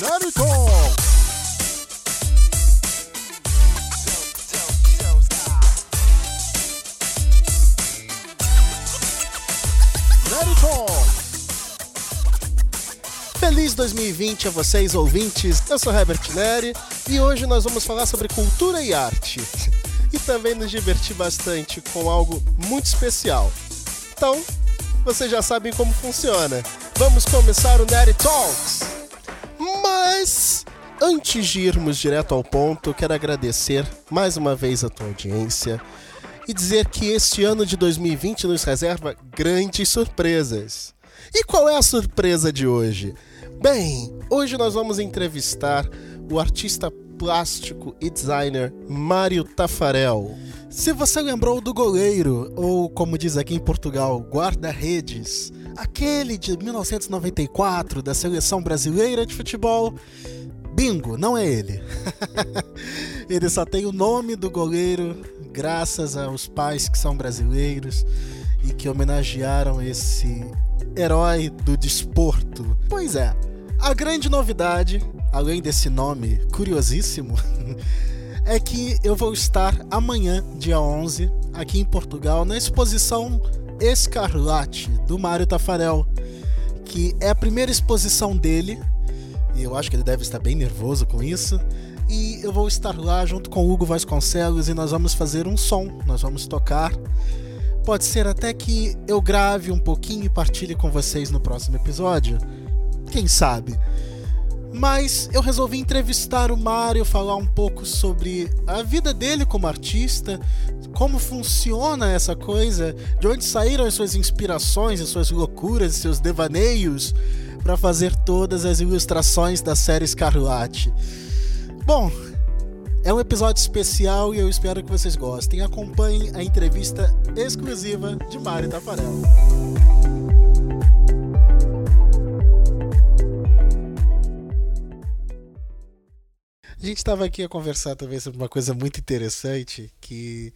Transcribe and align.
Naruto! 0.00 0.44
Feliz 13.38 13.74
2020 13.74 14.48
a 14.48 14.50
vocês, 14.50 14.94
ouvintes. 14.94 15.62
Eu 15.70 15.78
sou 15.78 15.94
Herbert 15.94 16.20
Neri 16.34 16.74
e 17.08 17.18
hoje 17.18 17.46
nós 17.46 17.64
vamos 17.64 17.86
falar 17.86 18.04
sobre 18.04 18.28
cultura 18.28 18.82
e 18.82 18.92
arte. 18.92 19.40
E 20.12 20.20
também 20.20 20.54
nos 20.54 20.70
divertir 20.70 21.16
bastante 21.16 21.82
com 21.92 22.08
algo 22.08 22.40
muito 22.68 22.86
especial. 22.86 23.52
Então, 24.16 24.40
vocês 25.04 25.28
já 25.28 25.42
sabem 25.42 25.72
como 25.72 25.92
funciona. 25.92 26.62
Vamos 26.96 27.24
começar 27.24 27.80
o 27.80 27.86
Nerd 27.86 28.14
Talks! 28.14 28.85
Antes 31.00 31.46
de 31.46 31.60
irmos 31.60 31.98
direto 31.98 32.34
ao 32.34 32.42
ponto, 32.42 32.94
quero 32.94 33.12
agradecer 33.12 33.86
mais 34.10 34.38
uma 34.38 34.56
vez 34.56 34.82
a 34.82 34.88
tua 34.88 35.06
audiência 35.06 35.78
e 36.48 36.54
dizer 36.54 36.88
que 36.88 37.10
este 37.10 37.44
ano 37.44 37.66
de 37.66 37.76
2020 37.76 38.46
nos 38.46 38.64
reserva 38.64 39.14
grandes 39.30 39.90
surpresas. 39.90 40.94
E 41.34 41.44
qual 41.44 41.68
é 41.68 41.76
a 41.76 41.82
surpresa 41.82 42.50
de 42.50 42.66
hoje? 42.66 43.14
Bem, 43.60 44.10
hoje 44.30 44.56
nós 44.56 44.72
vamos 44.72 44.98
entrevistar 44.98 45.86
o 46.30 46.40
artista 46.40 46.90
plástico 47.18 47.94
e 48.00 48.08
designer 48.08 48.72
Mário 48.88 49.44
Tafarel. 49.44 50.34
Se 50.70 50.92
você 50.92 51.20
lembrou 51.20 51.60
do 51.60 51.74
goleiro, 51.74 52.52
ou 52.56 52.88
como 52.88 53.18
diz 53.18 53.36
aqui 53.36 53.54
em 53.54 53.60
Portugal, 53.60 54.20
guarda-redes, 54.20 55.52
aquele 55.76 56.38
de 56.38 56.56
1994 56.56 58.02
da 58.02 58.14
seleção 58.14 58.62
brasileira 58.62 59.26
de 59.26 59.34
futebol, 59.34 59.94
bingo, 60.76 61.16
não 61.16 61.38
é 61.38 61.46
ele. 61.46 61.82
ele 63.30 63.48
só 63.48 63.64
tem 63.64 63.86
o 63.86 63.92
nome 63.92 64.36
do 64.36 64.50
goleiro 64.50 65.16
graças 65.50 66.18
aos 66.18 66.46
pais 66.46 66.86
que 66.86 66.98
são 66.98 67.16
brasileiros 67.16 68.04
e 68.62 68.74
que 68.74 68.86
homenagearam 68.86 69.80
esse 69.80 70.44
herói 70.94 71.48
do 71.48 71.78
desporto. 71.78 72.76
Pois 72.90 73.16
é, 73.16 73.34
a 73.80 73.94
grande 73.94 74.28
novidade, 74.28 75.02
além 75.32 75.62
desse 75.62 75.88
nome 75.88 76.38
curiosíssimo, 76.52 77.34
é 78.44 78.60
que 78.60 78.98
eu 79.02 79.16
vou 79.16 79.32
estar 79.32 79.74
amanhã, 79.90 80.44
dia 80.58 80.78
11, 80.78 81.32
aqui 81.54 81.80
em 81.80 81.86
Portugal, 81.86 82.44
na 82.44 82.56
exposição 82.56 83.40
Escarlate 83.80 84.90
do 85.06 85.18
Mário 85.18 85.46
Tafarel, 85.46 86.06
que 86.84 87.16
é 87.18 87.30
a 87.30 87.34
primeira 87.34 87.72
exposição 87.72 88.36
dele, 88.36 88.78
e 89.56 89.62
eu 89.62 89.76
acho 89.76 89.90
que 89.90 89.96
ele 89.96 90.02
deve 90.02 90.22
estar 90.22 90.38
bem 90.38 90.54
nervoso 90.54 91.06
com 91.06 91.22
isso. 91.22 91.58
E 92.08 92.40
eu 92.42 92.52
vou 92.52 92.68
estar 92.68 92.96
lá 92.96 93.24
junto 93.26 93.50
com 93.50 93.66
o 93.66 93.72
Hugo 93.72 93.84
Vasconcelos 93.84 94.68
e 94.68 94.74
nós 94.74 94.92
vamos 94.92 95.14
fazer 95.14 95.46
um 95.48 95.56
som, 95.56 95.98
nós 96.06 96.22
vamos 96.22 96.46
tocar. 96.46 96.92
Pode 97.84 98.04
ser 98.04 98.26
até 98.26 98.52
que 98.52 98.96
eu 99.08 99.20
grave 99.20 99.72
um 99.72 99.78
pouquinho 99.78 100.24
e 100.24 100.28
partilhe 100.28 100.74
com 100.74 100.90
vocês 100.90 101.30
no 101.30 101.40
próximo 101.40 101.76
episódio. 101.76 102.38
Quem 103.10 103.26
sabe? 103.26 103.78
Mas 104.72 105.30
eu 105.32 105.40
resolvi 105.40 105.78
entrevistar 105.78 106.50
o 106.50 106.56
Mário, 106.56 107.04
falar 107.04 107.36
um 107.36 107.46
pouco 107.46 107.86
sobre 107.86 108.50
a 108.66 108.82
vida 108.82 109.14
dele 109.14 109.46
como 109.46 109.66
artista, 109.66 110.38
como 110.92 111.18
funciona 111.18 112.12
essa 112.12 112.36
coisa, 112.36 112.94
de 113.18 113.26
onde 113.26 113.44
saíram 113.44 113.86
as 113.86 113.94
suas 113.94 114.14
inspirações, 114.14 115.00
as 115.00 115.08
suas 115.08 115.30
loucuras, 115.30 115.94
seus 115.94 116.20
devaneios 116.20 117.14
para 117.66 117.76
fazer 117.76 118.14
todas 118.14 118.64
as 118.64 118.78
ilustrações 118.78 119.60
da 119.60 119.74
série 119.74 120.04
Escarlate. 120.04 120.94
Bom, 121.84 122.12
é 123.02 123.12
um 123.12 123.18
episódio 123.18 123.60
especial 123.60 124.32
e 124.32 124.38
eu 124.38 124.48
espero 124.48 124.84
que 124.84 124.88
vocês 124.88 125.16
gostem. 125.16 125.60
Acompanhem 125.62 126.30
a 126.36 126.44
entrevista 126.44 127.12
exclusiva 127.34 128.14
de 128.30 128.38
Mário 128.38 128.70
Tafarel. 128.70 129.20
A 136.80 136.86
gente 136.86 136.98
estava 136.98 137.24
aqui 137.24 137.42
a 137.42 137.48
conversar 137.48 137.96
também 137.96 138.20
sobre 138.20 138.38
uma 138.38 138.48
coisa 138.48 138.72
muito 138.74 139.00
interessante 139.00 139.92
que 140.00 140.52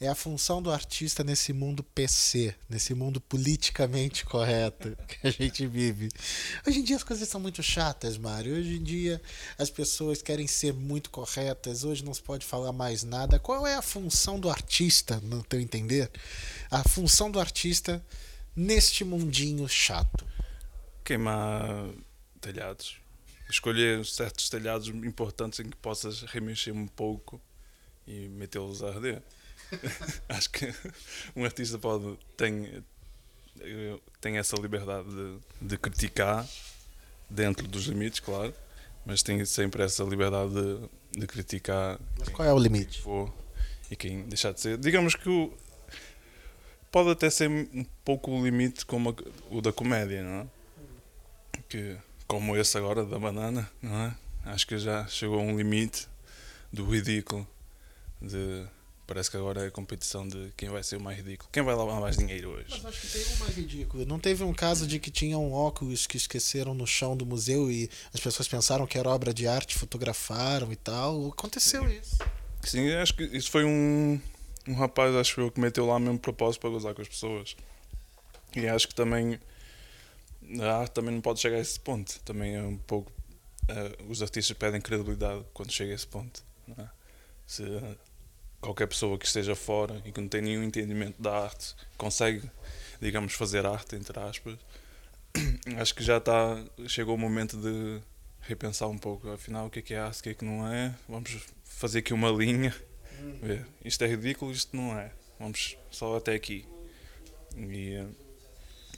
é 0.00 0.06
a 0.06 0.14
função 0.14 0.62
do 0.62 0.70
artista 0.70 1.24
nesse 1.24 1.52
mundo 1.52 1.82
PC, 1.82 2.54
nesse 2.68 2.94
mundo 2.94 3.20
politicamente 3.20 4.24
correto 4.24 4.96
que 5.08 5.26
a 5.26 5.30
gente 5.30 5.66
vive. 5.66 6.08
Hoje 6.66 6.78
em 6.78 6.84
dia 6.84 6.96
as 6.96 7.02
coisas 7.02 7.28
são 7.28 7.40
muito 7.40 7.62
chatas, 7.62 8.16
Mário. 8.16 8.56
Hoje 8.56 8.76
em 8.76 8.82
dia 8.82 9.20
as 9.58 9.70
pessoas 9.70 10.22
querem 10.22 10.46
ser 10.46 10.72
muito 10.72 11.10
corretas. 11.10 11.82
Hoje 11.82 12.04
não 12.04 12.14
se 12.14 12.22
pode 12.22 12.46
falar 12.46 12.72
mais 12.72 13.02
nada. 13.02 13.40
Qual 13.40 13.66
é 13.66 13.74
a 13.74 13.82
função 13.82 14.38
do 14.38 14.48
artista, 14.48 15.20
no 15.20 15.42
teu 15.42 15.60
entender? 15.60 16.08
A 16.70 16.88
função 16.88 17.28
do 17.28 17.40
artista 17.40 18.04
neste 18.54 19.04
mundinho 19.04 19.68
chato? 19.68 20.24
Queimar 21.02 21.88
telhados. 22.40 23.00
Escolher 23.50 24.04
certos 24.04 24.48
telhados 24.48 24.88
importantes 24.88 25.58
em 25.58 25.70
que 25.70 25.76
possas 25.76 26.22
remexer 26.22 26.72
um 26.72 26.86
pouco 26.86 27.40
e 28.06 28.28
metê-los 28.28 28.82
a 28.82 28.88
arder. 28.90 29.22
Acho 30.28 30.50
que 30.50 30.74
um 31.36 31.44
artista 31.44 31.78
pode 31.78 32.18
tem, 32.36 32.82
tem 34.20 34.38
essa 34.38 34.56
liberdade 34.56 35.08
de, 35.08 35.38
de 35.68 35.78
criticar 35.78 36.46
dentro 37.28 37.66
dos 37.66 37.84
limites, 37.86 38.20
claro, 38.20 38.54
mas 39.04 39.22
tem 39.22 39.44
sempre 39.44 39.82
essa 39.82 40.02
liberdade 40.04 40.52
de, 40.52 41.20
de 41.20 41.26
criticar. 41.26 41.98
Mas 42.18 42.28
qual 42.28 42.48
é 42.48 42.52
o 42.52 42.58
limite? 42.58 43.00
For, 43.00 43.32
e 43.90 43.96
quem 43.96 44.22
deixar 44.22 44.52
de 44.52 44.60
ser. 44.60 44.78
Digamos 44.78 45.14
que 45.14 45.28
o, 45.28 45.52
pode 46.90 47.10
até 47.10 47.28
ser 47.30 47.48
um 47.48 47.84
pouco 48.04 48.30
o 48.30 48.44
limite 48.44 48.84
como 48.86 49.10
a, 49.10 49.14
o 49.54 49.60
da 49.60 49.72
comédia, 49.72 50.22
não 50.22 50.40
é? 50.40 50.46
Que, 51.68 51.96
como 52.26 52.56
esse 52.56 52.76
agora 52.78 53.04
da 53.04 53.18
banana, 53.18 53.70
não 53.82 53.94
é? 53.94 54.16
Acho 54.44 54.66
que 54.66 54.78
já 54.78 55.06
chegou 55.06 55.38
a 55.38 55.42
um 55.42 55.56
limite 55.56 56.08
do 56.72 56.88
ridículo 56.88 57.46
de 58.20 58.66
Parece 59.08 59.30
que 59.30 59.38
agora 59.38 59.64
é 59.64 59.68
a 59.68 59.70
competição 59.70 60.28
de 60.28 60.52
quem 60.54 60.68
vai 60.68 60.82
ser 60.82 60.96
o 60.96 61.00
mais 61.00 61.16
ridículo. 61.16 61.48
Quem 61.50 61.62
vai 61.62 61.74
lavar 61.74 61.98
mais 61.98 62.18
dinheiro 62.18 62.50
hoje? 62.50 62.66
Mas 62.68 62.84
acho 62.84 63.00
que 63.00 63.08
tem 63.08 63.34
um 63.34 63.38
mais 63.38 63.56
ridículo. 63.56 64.04
Não 64.04 64.18
teve 64.18 64.44
um 64.44 64.52
caso 64.52 64.86
de 64.86 65.00
que 65.00 65.10
tinham 65.10 65.50
óculos 65.50 66.06
que 66.06 66.18
esqueceram 66.18 66.74
no 66.74 66.86
chão 66.86 67.16
do 67.16 67.24
museu 67.24 67.70
e 67.70 67.88
as 68.12 68.20
pessoas 68.20 68.46
pensaram 68.46 68.86
que 68.86 68.98
era 68.98 69.08
obra 69.08 69.32
de 69.32 69.48
arte, 69.48 69.78
fotografaram 69.78 70.70
e 70.70 70.76
tal. 70.76 71.28
Aconteceu 71.28 71.90
isso. 71.90 72.18
Sim, 72.62 72.92
acho 72.96 73.14
que 73.14 73.22
isso 73.22 73.50
foi 73.50 73.64
um, 73.64 74.20
um 74.68 74.74
rapaz, 74.74 75.14
acho 75.14 75.40
eu, 75.40 75.50
que 75.50 75.58
meteu 75.58 75.86
lá 75.86 75.98
mesmo 75.98 76.18
propósito 76.18 76.60
para 76.60 76.68
gozar 76.68 76.94
com 76.94 77.00
as 77.00 77.08
pessoas. 77.08 77.56
E 78.54 78.68
acho 78.68 78.88
que 78.88 78.94
também 78.94 79.40
a 80.60 80.80
arte 80.80 80.92
também 80.92 81.14
não 81.14 81.22
pode 81.22 81.40
chegar 81.40 81.56
a 81.56 81.60
esse 81.60 81.80
ponto. 81.80 82.20
Também 82.26 82.56
é 82.56 82.62
um 82.62 82.76
pouco. 82.76 83.10
Uh, 83.70 84.10
os 84.10 84.20
artistas 84.20 84.54
pedem 84.54 84.82
credibilidade 84.82 85.46
quando 85.54 85.72
chega 85.72 85.92
a 85.92 85.94
esse 85.94 86.06
ponto. 86.06 86.44
É? 86.76 86.84
Se 87.46 87.62
qualquer 88.60 88.86
pessoa 88.86 89.18
que 89.18 89.26
esteja 89.26 89.54
fora 89.54 90.02
e 90.04 90.12
que 90.12 90.20
não 90.20 90.28
tem 90.28 90.42
nenhum 90.42 90.62
entendimento 90.62 91.20
da 91.20 91.44
arte 91.44 91.74
consegue, 91.96 92.50
digamos, 93.00 93.34
fazer 93.34 93.64
arte, 93.66 93.96
entre 93.96 94.18
aspas, 94.18 94.58
acho 95.78 95.94
que 95.94 96.02
já 96.02 96.18
está, 96.18 96.62
chegou 96.86 97.14
o 97.14 97.18
momento 97.18 97.56
de 97.56 98.00
repensar 98.40 98.88
um 98.88 98.98
pouco, 98.98 99.30
afinal, 99.30 99.66
o 99.66 99.70
que 99.70 99.78
é 99.78 99.82
que 99.82 99.94
é 99.94 99.98
arte, 99.98 100.20
o 100.20 100.22
que 100.22 100.28
é 100.30 100.34
que 100.34 100.44
não 100.44 100.66
é, 100.66 100.94
vamos 101.08 101.38
fazer 101.64 102.00
aqui 102.00 102.12
uma 102.12 102.30
linha, 102.30 102.74
ver, 103.40 103.66
isto 103.84 104.02
é 104.02 104.06
ridículo, 104.06 104.50
isto 104.50 104.76
não 104.76 104.98
é, 104.98 105.12
vamos 105.38 105.76
só 105.90 106.16
até 106.16 106.34
aqui. 106.34 106.66
E, 107.56 107.94
eh, 107.94 108.06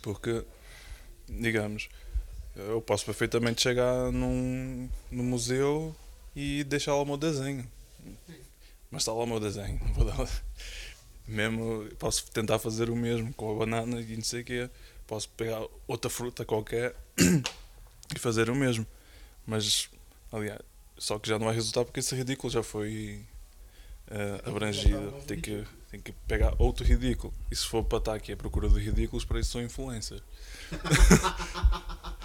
porque, 0.03 0.45
digamos, 1.29 1.89
eu 2.57 2.81
posso 2.81 3.05
perfeitamente 3.05 3.63
chegar 3.63 4.11
num, 4.13 4.89
num 5.11 5.25
museu 5.25 5.95
e 6.35 6.65
deixar 6.65 6.93
lá 6.93 7.03
o 7.03 7.07
meu 7.07 7.17
desenho 7.17 7.67
mas 8.91 9.03
está 9.03 9.13
lá 9.13 9.25
o 9.25 9.27
meu 9.27 9.41
desenho. 9.41 9.79
Vou 9.95 10.05
dar... 10.05 10.29
Mesmo 11.27 11.89
posso 11.99 12.29
tentar 12.33 12.59
fazer 12.59 12.91
o 12.91 12.97
mesmo 12.97 13.33
com 13.35 13.55
a 13.55 13.59
banana 13.59 14.01
e 14.01 14.17
não 14.17 14.25
sei 14.25 14.41
o 14.41 14.45
quê. 14.45 14.71
Posso 15.07 15.29
pegar 15.31 15.63
outra 15.87 16.11
fruta 16.11 16.45
qualquer 16.45 16.95
e 18.15 18.19
fazer 18.19 18.51
o 18.51 18.55
mesmo. 18.55 18.87
Mas, 19.47 19.89
aliás, 20.33 20.61
só 20.99 21.19
que 21.19 21.29
já 21.29 21.39
não 21.39 21.47
vai 21.47 21.55
resultar 21.55 21.85
porque 21.85 22.01
esse 22.01 22.15
ridículo 22.15 22.53
já 22.53 22.63
foi 22.63 23.25
uh, 24.11 24.49
abrangido. 24.49 25.13
Tem 25.27 25.41
que, 25.41 25.65
tem 25.91 26.01
que 26.01 26.13
pegar 26.27 26.55
outro 26.59 26.85
ridículo. 26.85 27.33
E 27.51 27.57
se 27.57 27.67
for 27.67 27.85
para 27.85 27.99
estar 27.99 28.15
aqui 28.15 28.33
à 28.33 28.37
procura 28.37 28.69
de 28.69 28.81
ridículos, 28.81 29.25
para 29.25 29.39
isso 29.39 29.53
são 29.53 29.63
influencers. 29.63 30.23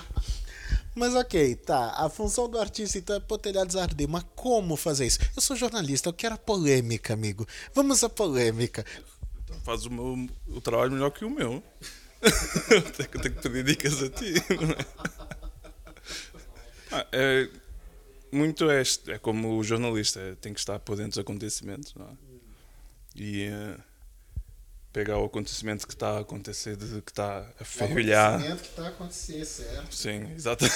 Mas 0.95 1.13
ok, 1.13 1.56
tá. 1.57 1.92
A 1.97 2.09
função 2.09 2.50
do 2.50 2.57
artista 2.57 2.97
então 2.97 3.15
é 3.18 3.19
pôr 3.19 3.38
telhados. 3.38 3.75
Mas 4.07 4.25
como 4.33 4.77
fazer 4.77 5.06
isso? 5.06 5.19
Eu 5.36 5.42
sou 5.42 5.56
jornalista, 5.56 6.09
eu 6.09 6.13
quero 6.13 6.36
a 6.36 6.38
polêmica, 6.38 7.13
amigo. 7.13 7.45
Vamos 7.74 8.03
à 8.03 8.09
polêmica. 8.09 8.86
Então 9.44 9.59
faz 9.59 9.86
o, 9.86 9.92
meu, 9.92 10.27
o 10.47 10.62
trabalho 10.62 10.94
melhor 10.94 11.12
que 11.12 11.25
o 11.25 11.30
meu. 11.30 11.62
eu 12.71 12.81
tenho 12.92 13.36
que 13.36 13.42
pedir 13.42 13.63
dicas 13.63 14.01
a 14.01 14.09
ti. 14.09 14.33
Ah, 16.92 17.06
é, 17.12 17.50
muito 18.31 18.69
é, 18.69 18.81
é 19.07 19.18
como 19.18 19.57
o 19.57 19.63
jornalista, 19.63 20.19
é, 20.19 20.36
tem 20.36 20.53
que 20.53 20.59
estar 20.59 20.80
por 20.80 20.95
dentro 20.95 21.12
dos 21.12 21.19
acontecimentos, 21.19 21.94
não 21.94 22.06
é? 22.06 22.09
E 23.15 23.44
é, 23.44 23.77
pegar 24.95 25.18
o 25.18 25.25
acontecimento 25.25 25.86
que 25.86 25.94
está 25.94 26.12
a 26.12 26.19
acontecer, 26.21 26.77
de, 26.77 27.01
que 27.01 27.12
está 27.12 27.45
a 27.59 27.65
fervilhar. 27.65 28.31
O 28.31 28.36
acontecimento 28.36 28.62
que 28.62 28.69
está 28.69 28.83
a 28.86 28.88
acontecer, 28.88 29.45
certo? 29.45 29.94
Sim, 29.94 30.31
exatamente. 30.33 30.74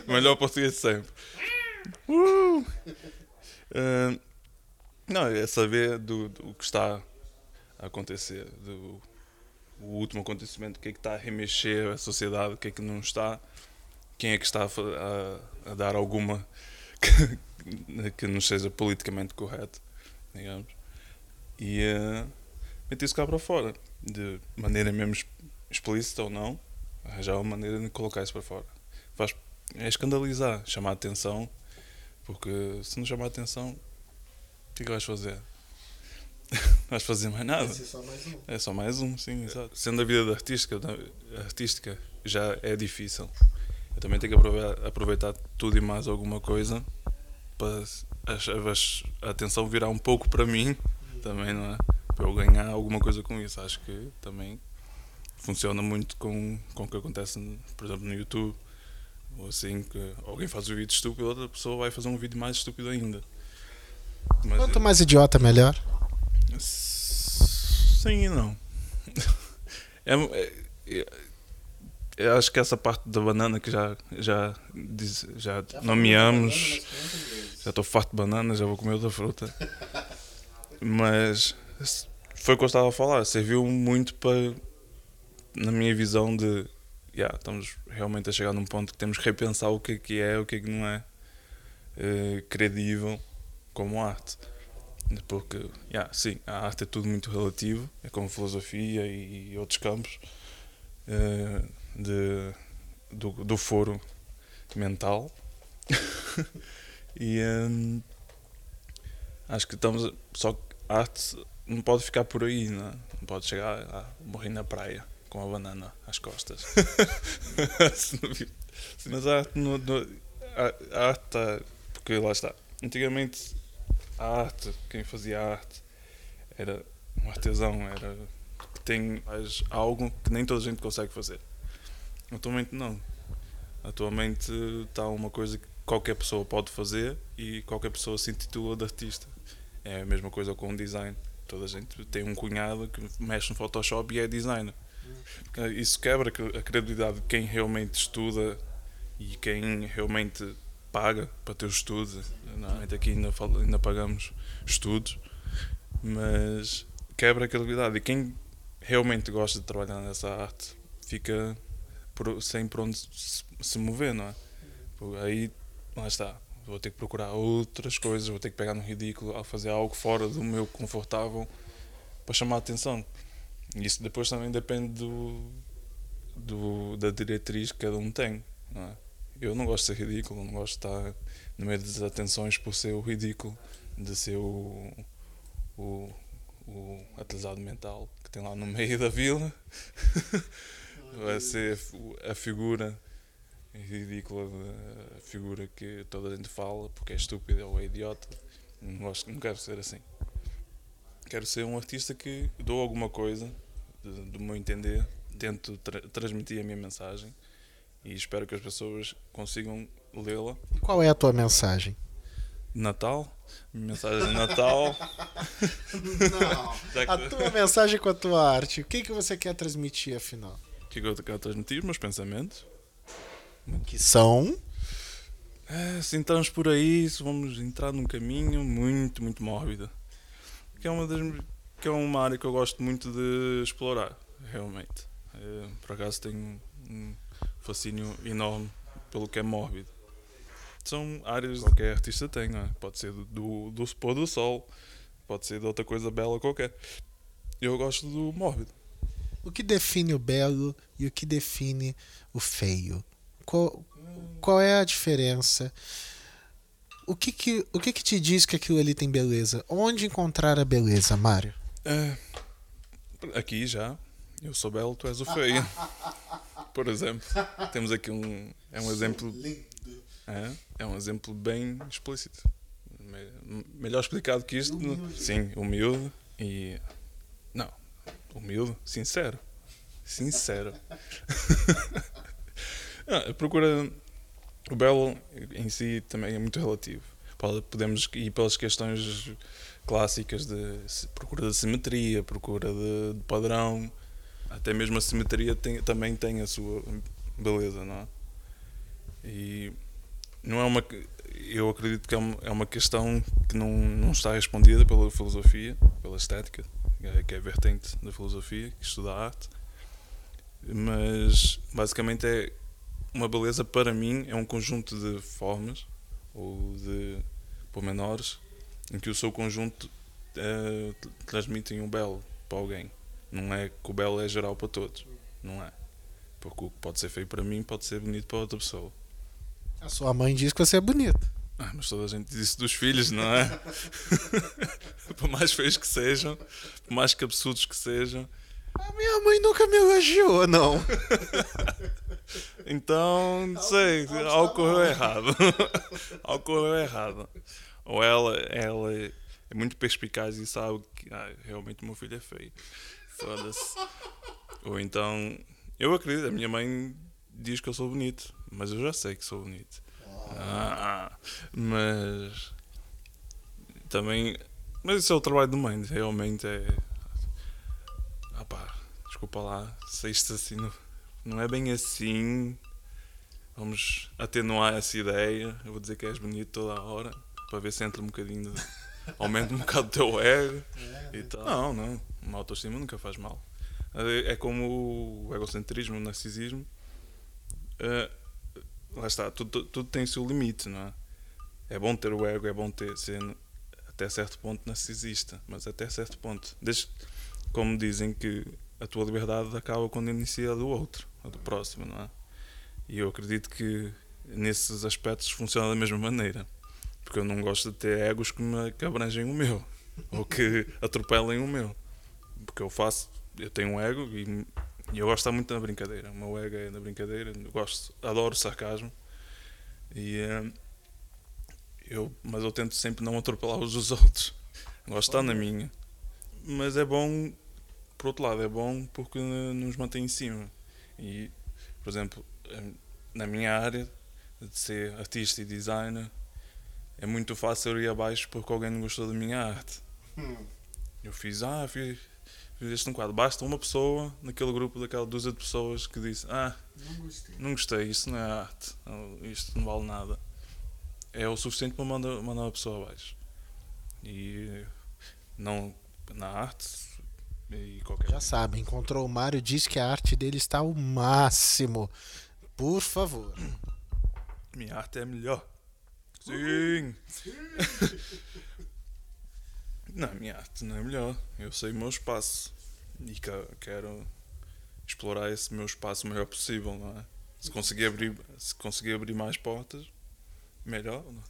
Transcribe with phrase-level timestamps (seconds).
[0.08, 1.10] Melhor português sempre.
[2.08, 2.60] Uh!
[3.70, 4.18] Uh,
[5.06, 7.02] não, é saber do, do que está
[7.78, 8.98] a acontecer, do
[9.78, 12.70] o último acontecimento, o que é que está a remexer a sociedade, o que é
[12.70, 13.38] que não está,
[14.16, 14.66] quem é que está a,
[15.68, 16.48] a, a dar alguma
[16.98, 19.82] que, que não seja politicamente correto,
[20.34, 20.72] digamos.
[21.60, 22.26] E uh,
[22.90, 25.14] meter isso cá para fora, de maneira mesmo
[25.70, 26.58] explícita ou não,
[27.04, 28.66] arranjar uma maneira de colocar isso para fora.
[29.14, 29.34] Faz,
[29.74, 31.48] é escandalizar, chamar a atenção,
[32.24, 35.34] porque se não chamar a atenção, o que é que vais fazer?
[36.50, 37.72] não vais fazer mais nada.
[37.74, 38.40] Só mais um.
[38.46, 39.76] É só mais um, sim, exato.
[39.76, 40.80] Sendo a vida artística,
[41.44, 43.28] artística já é difícil.
[43.94, 46.84] Eu também tenho que aproveitar, tudo e mais alguma coisa
[47.58, 47.82] para
[48.26, 50.76] a, a atenção virar um pouco para mim
[51.22, 51.97] também, não é?
[52.18, 53.60] Para eu ganhar alguma coisa com isso.
[53.60, 54.60] Acho que também
[55.36, 57.38] funciona muito com, com o que acontece,
[57.76, 58.56] por exemplo, no YouTube.
[59.38, 62.56] Ou assim, que alguém faz um vídeo estúpido, outra pessoa vai fazer um vídeo mais
[62.56, 63.22] estúpido ainda.
[64.44, 65.80] Mas, Quanto mais idiota, melhor.
[66.58, 68.56] Sim e não.
[70.10, 70.52] É, é,
[70.86, 71.06] é,
[72.16, 76.80] eu acho que essa parte da banana que já, já, diz, já, já nomeamos.
[77.62, 79.54] Já estou farto de banana, já vou comer outra fruta.
[80.80, 81.54] Mas
[82.40, 83.24] foi o que eu estava a falar.
[83.24, 84.54] Serviu muito para,
[85.54, 86.66] na minha visão, de.
[87.14, 90.20] Yeah, estamos realmente a chegar num ponto que temos que repensar o que é que
[90.20, 91.04] é, o que é que não é
[91.96, 93.20] uh, credível
[93.72, 94.38] como arte.
[95.26, 100.20] Porque, yeah, sim, a arte é tudo muito relativo, é como filosofia e, outros campos
[101.08, 102.54] uh, de,
[103.10, 104.00] do, do foro
[104.76, 105.30] mental.
[107.18, 108.02] e um,
[109.48, 110.12] acho que estamos.
[110.34, 111.36] Só que a arte
[111.68, 112.92] não pode ficar por aí, não, é?
[113.20, 116.64] não pode chegar a morrer na praia com a banana às costas.
[119.06, 121.60] Mas a arte, no, no, está.
[121.92, 122.54] Porque lá está.
[122.82, 123.54] Antigamente
[124.18, 125.84] a arte, quem fazia arte
[126.56, 126.82] era
[127.22, 128.16] um artesão, era
[128.74, 129.22] que tem
[129.70, 131.40] algo que nem toda a gente consegue fazer.
[132.30, 132.98] Atualmente não.
[133.84, 134.52] Atualmente
[134.88, 139.26] está uma coisa que qualquer pessoa pode fazer e qualquer pessoa se intitula de artista.
[139.84, 141.16] É a mesma coisa com o design.
[141.48, 144.74] Toda a gente tem um cunhado que mexe no Photoshop e é designer.
[145.74, 148.58] Isso quebra a credibilidade de quem realmente estuda
[149.18, 150.54] e quem realmente
[150.92, 152.30] paga para ter os estudos.
[152.44, 153.30] Normalmente aqui ainda,
[153.60, 154.32] ainda pagamos
[154.66, 155.18] estudos,
[156.02, 156.86] mas
[157.16, 157.96] quebra a credibilidade.
[157.96, 158.34] E quem
[158.80, 161.56] realmente gosta de trabalhar nessa arte fica
[162.14, 162.98] por, sem por onde
[163.60, 164.34] se mover, não é?
[165.22, 165.50] aí,
[165.96, 166.38] lá está.
[166.68, 169.94] Vou ter que procurar outras coisas, vou ter que pegar no ridículo, a fazer algo
[169.94, 171.48] fora do meu confortável
[172.26, 173.02] para chamar a atenção.
[173.74, 175.50] Isso depois também depende do,
[176.36, 178.44] do, da diretriz que cada um tem.
[178.70, 178.96] Não é?
[179.40, 181.14] Eu não gosto de ser ridículo, não gosto de estar
[181.56, 183.56] no meio das atenções por ser o ridículo,
[183.96, 184.92] de ser o,
[185.78, 186.12] o,
[186.66, 189.50] o atrasado mental que tem lá no meio da vila.
[191.16, 191.78] Vai ser
[192.28, 192.94] a figura
[193.88, 194.48] ridícula,
[195.16, 198.28] a figura que toda a gente fala porque é estúpida ou é idiota.
[198.80, 199.98] Não, gosto, não quero ser assim.
[201.28, 203.50] Quero ser um artista que dou alguma coisa,
[204.02, 205.06] do meu entender,
[205.38, 207.34] tento tra transmitir a minha mensagem
[208.04, 210.56] e espero que as pessoas consigam lê-la.
[210.80, 211.96] Qual é a tua mensagem?
[212.74, 213.36] Natal?
[213.72, 214.96] Mensagem de Natal.
[216.96, 217.14] Não.
[217.14, 218.80] a tua mensagem com a tua arte.
[218.80, 220.58] O que, que você quer transmitir afinal?
[220.82, 221.84] O que, que eu quero transmitir?
[221.84, 222.64] Meus pensamentos.
[223.86, 224.56] Que são?
[225.68, 229.90] É, se entramos por aí, vamos entrar num caminho muito, muito mórbido.
[230.80, 231.20] Que é uma, das,
[231.80, 234.18] que é uma área que eu gosto muito de explorar,
[234.50, 235.06] realmente.
[235.34, 237.14] É, por acaso tenho um,
[237.60, 238.70] fascínio enorme
[239.10, 239.88] pelo que é mórbido.
[240.84, 242.68] São áreas que qualquer artista tem, é?
[242.80, 244.66] Pode ser do, do, do pôr do sol,
[245.26, 246.74] pode ser de outra coisa bela qualquer.
[247.60, 248.72] Eu gosto do mórbido.
[249.44, 251.94] O que define o belo e o que define
[252.32, 253.04] o feio?
[253.48, 253.82] Qual,
[254.42, 255.72] qual é a diferença?
[257.06, 259.64] O que que, o que que te diz que aquilo ali tem beleza?
[259.66, 261.54] Onde encontrar a beleza, Mário?
[261.82, 262.14] É,
[263.34, 263.96] aqui já.
[264.42, 265.66] Eu sou belo, tu és o feio.
[266.74, 267.26] por exemplo.
[267.72, 268.52] Temos aqui um.
[268.70, 269.34] É um exemplo.
[270.26, 272.42] É, é um exemplo bem explícito.
[273.76, 274.76] Melhor explicado que isto.
[274.76, 275.18] Humilde.
[275.18, 276.78] Sim, humilde e.
[277.54, 277.72] Não,
[278.34, 279.38] humilde, sincero.
[280.04, 280.74] Sincero.
[283.08, 283.90] ah, procura.
[284.70, 285.16] O belo
[285.54, 287.02] em si também é muito relativo.
[287.70, 289.32] Podemos ir pelas questões
[289.86, 290.78] clássicas de
[291.14, 293.90] procura de simetria, procura de, de padrão.
[294.50, 296.82] Até mesmo a simetria tem, também tem a sua
[297.38, 298.06] beleza, não é?
[299.24, 299.72] E
[300.42, 300.84] não é uma.
[301.46, 305.76] Eu acredito que é uma, é uma questão que não, não está respondida pela filosofia,
[306.02, 306.64] pela estética,
[307.26, 309.48] que é a vertente da filosofia, que estuda a arte.
[310.62, 312.52] Mas basicamente é
[313.18, 315.86] uma beleza para mim é um conjunto de formas
[316.32, 317.18] ou de
[317.72, 318.38] pormenores
[318.92, 319.90] em que o seu conjunto
[320.36, 320.94] uh,
[321.26, 322.90] transmitem um belo para alguém.
[323.30, 325.04] Não é que o belo é geral para todos.
[325.42, 325.72] Não é.
[326.38, 328.92] Porque o que pode ser feio para mim pode ser bonito para outra pessoa.
[329.80, 331.28] A sua mãe diz que você é bonito.
[331.58, 333.60] Ah, mas toda a gente diz isso dos filhos, não é?
[335.18, 336.36] por mais feios que sejam,
[336.86, 338.28] por mais que absurdos que sejam.
[338.78, 340.74] A minha mãe nunca me elogiou, não.
[342.66, 345.36] então, não sei, algo correu errado.
[346.22, 347.28] algo correu errado.
[347.84, 352.20] Ou ela, ela é muito perspicaz e sabe que ah, realmente o meu filho é
[352.20, 352.52] feio.
[353.08, 353.76] Foda-se.
[354.64, 355.38] Ou então,
[355.78, 356.94] eu acredito, a minha mãe
[357.32, 359.82] diz que eu sou bonito, mas eu já sei que sou bonito.
[360.36, 361.16] Ah,
[361.52, 362.52] mas
[363.88, 364.36] também.
[364.82, 366.66] Mas isso é o trabalho de mãe, realmente é.
[368.40, 368.72] Ah pá,
[369.08, 370.72] desculpa lá, se isto assim não,
[371.24, 372.56] não é bem assim.
[373.56, 375.60] Vamos atenuar essa ideia.
[375.64, 377.10] Eu vou dizer que és bonito toda a hora
[377.50, 378.52] para ver se entra um bocadinho.
[378.52, 378.62] De,
[379.18, 380.62] aumenta um bocado o teu ego
[381.12, 381.44] e tal.
[381.44, 382.00] Não, não.
[382.22, 383.44] Uma autoestima nunca faz mal.
[383.92, 386.64] É, é como o egocentrismo, o narcisismo.
[387.80, 390.94] Uh, lá está, tudo, tudo tem o seu limite, não é?
[391.70, 393.20] É bom ter o ego, é bom ter ser
[393.88, 396.56] até certo ponto narcisista, mas até certo ponto.
[396.62, 396.88] Desde,
[397.52, 398.44] como dizem que
[398.80, 402.10] a tua liberdade acaba quando inicia a do outro, a do próximo, não é?
[402.88, 403.92] E eu acredito que
[404.24, 406.46] nesses aspectos funciona da mesma maneira.
[407.04, 409.64] Porque eu não gosto de ter egos que, me, que abrangem o meu,
[410.12, 411.74] ou que atropelem o meu.
[412.44, 414.46] Porque eu faço, eu tenho um ego e
[414.92, 416.10] e eu gosto muito na brincadeira.
[416.10, 417.32] O meu ego é na brincadeira.
[417.36, 418.90] Eu gosto, adoro sarcasmo.
[419.94, 420.52] E, uh,
[421.86, 424.34] eu, mas eu tento sempre não atropelar os dos outros.
[424.86, 425.70] Gosto de estar na minha.
[426.50, 427.30] Mas é bom,
[427.98, 430.50] por outro lado, é bom porque nos mantém em cima.
[430.98, 431.30] E,
[431.84, 432.24] por exemplo,
[433.12, 433.86] na minha área
[434.40, 436.10] de ser artista e designer,
[436.96, 439.82] é muito fácil ir abaixo porque alguém não gostou da minha arte.
[440.16, 440.38] Hum.
[441.04, 441.98] Eu fiz, ah, fiz,
[442.58, 443.12] fizeste um quadro.
[443.12, 447.50] Basta uma pessoa naquele grupo, daquela dúzia de pessoas que disse: Ah, não gostei, não
[447.50, 448.74] gostei isso não é arte,
[449.20, 450.18] isto não vale nada.
[451.12, 453.14] É o suficiente para mandar, mandar a pessoa abaixo.
[454.02, 454.64] E
[455.36, 455.74] não
[456.14, 456.88] na arte
[457.50, 458.10] e qualquer.
[458.10, 461.90] Já sabe, encontrou o Mário, diz que a arte dele está ao máximo.
[462.56, 463.34] Por favor.
[464.56, 465.46] Minha arte é melhor.
[466.20, 466.94] Sim!
[469.94, 471.16] Não, minha arte não é melhor.
[471.38, 472.54] Eu sei o meu espaço
[473.00, 473.18] e
[473.58, 474.06] quero
[474.86, 477.04] explorar esse meu espaço o melhor possível, não é?
[477.40, 479.86] Se conseguir abrir, se conseguir abrir mais portas,
[480.64, 481.04] melhor.
[481.04, 481.20] Não?
[481.20, 481.24] É?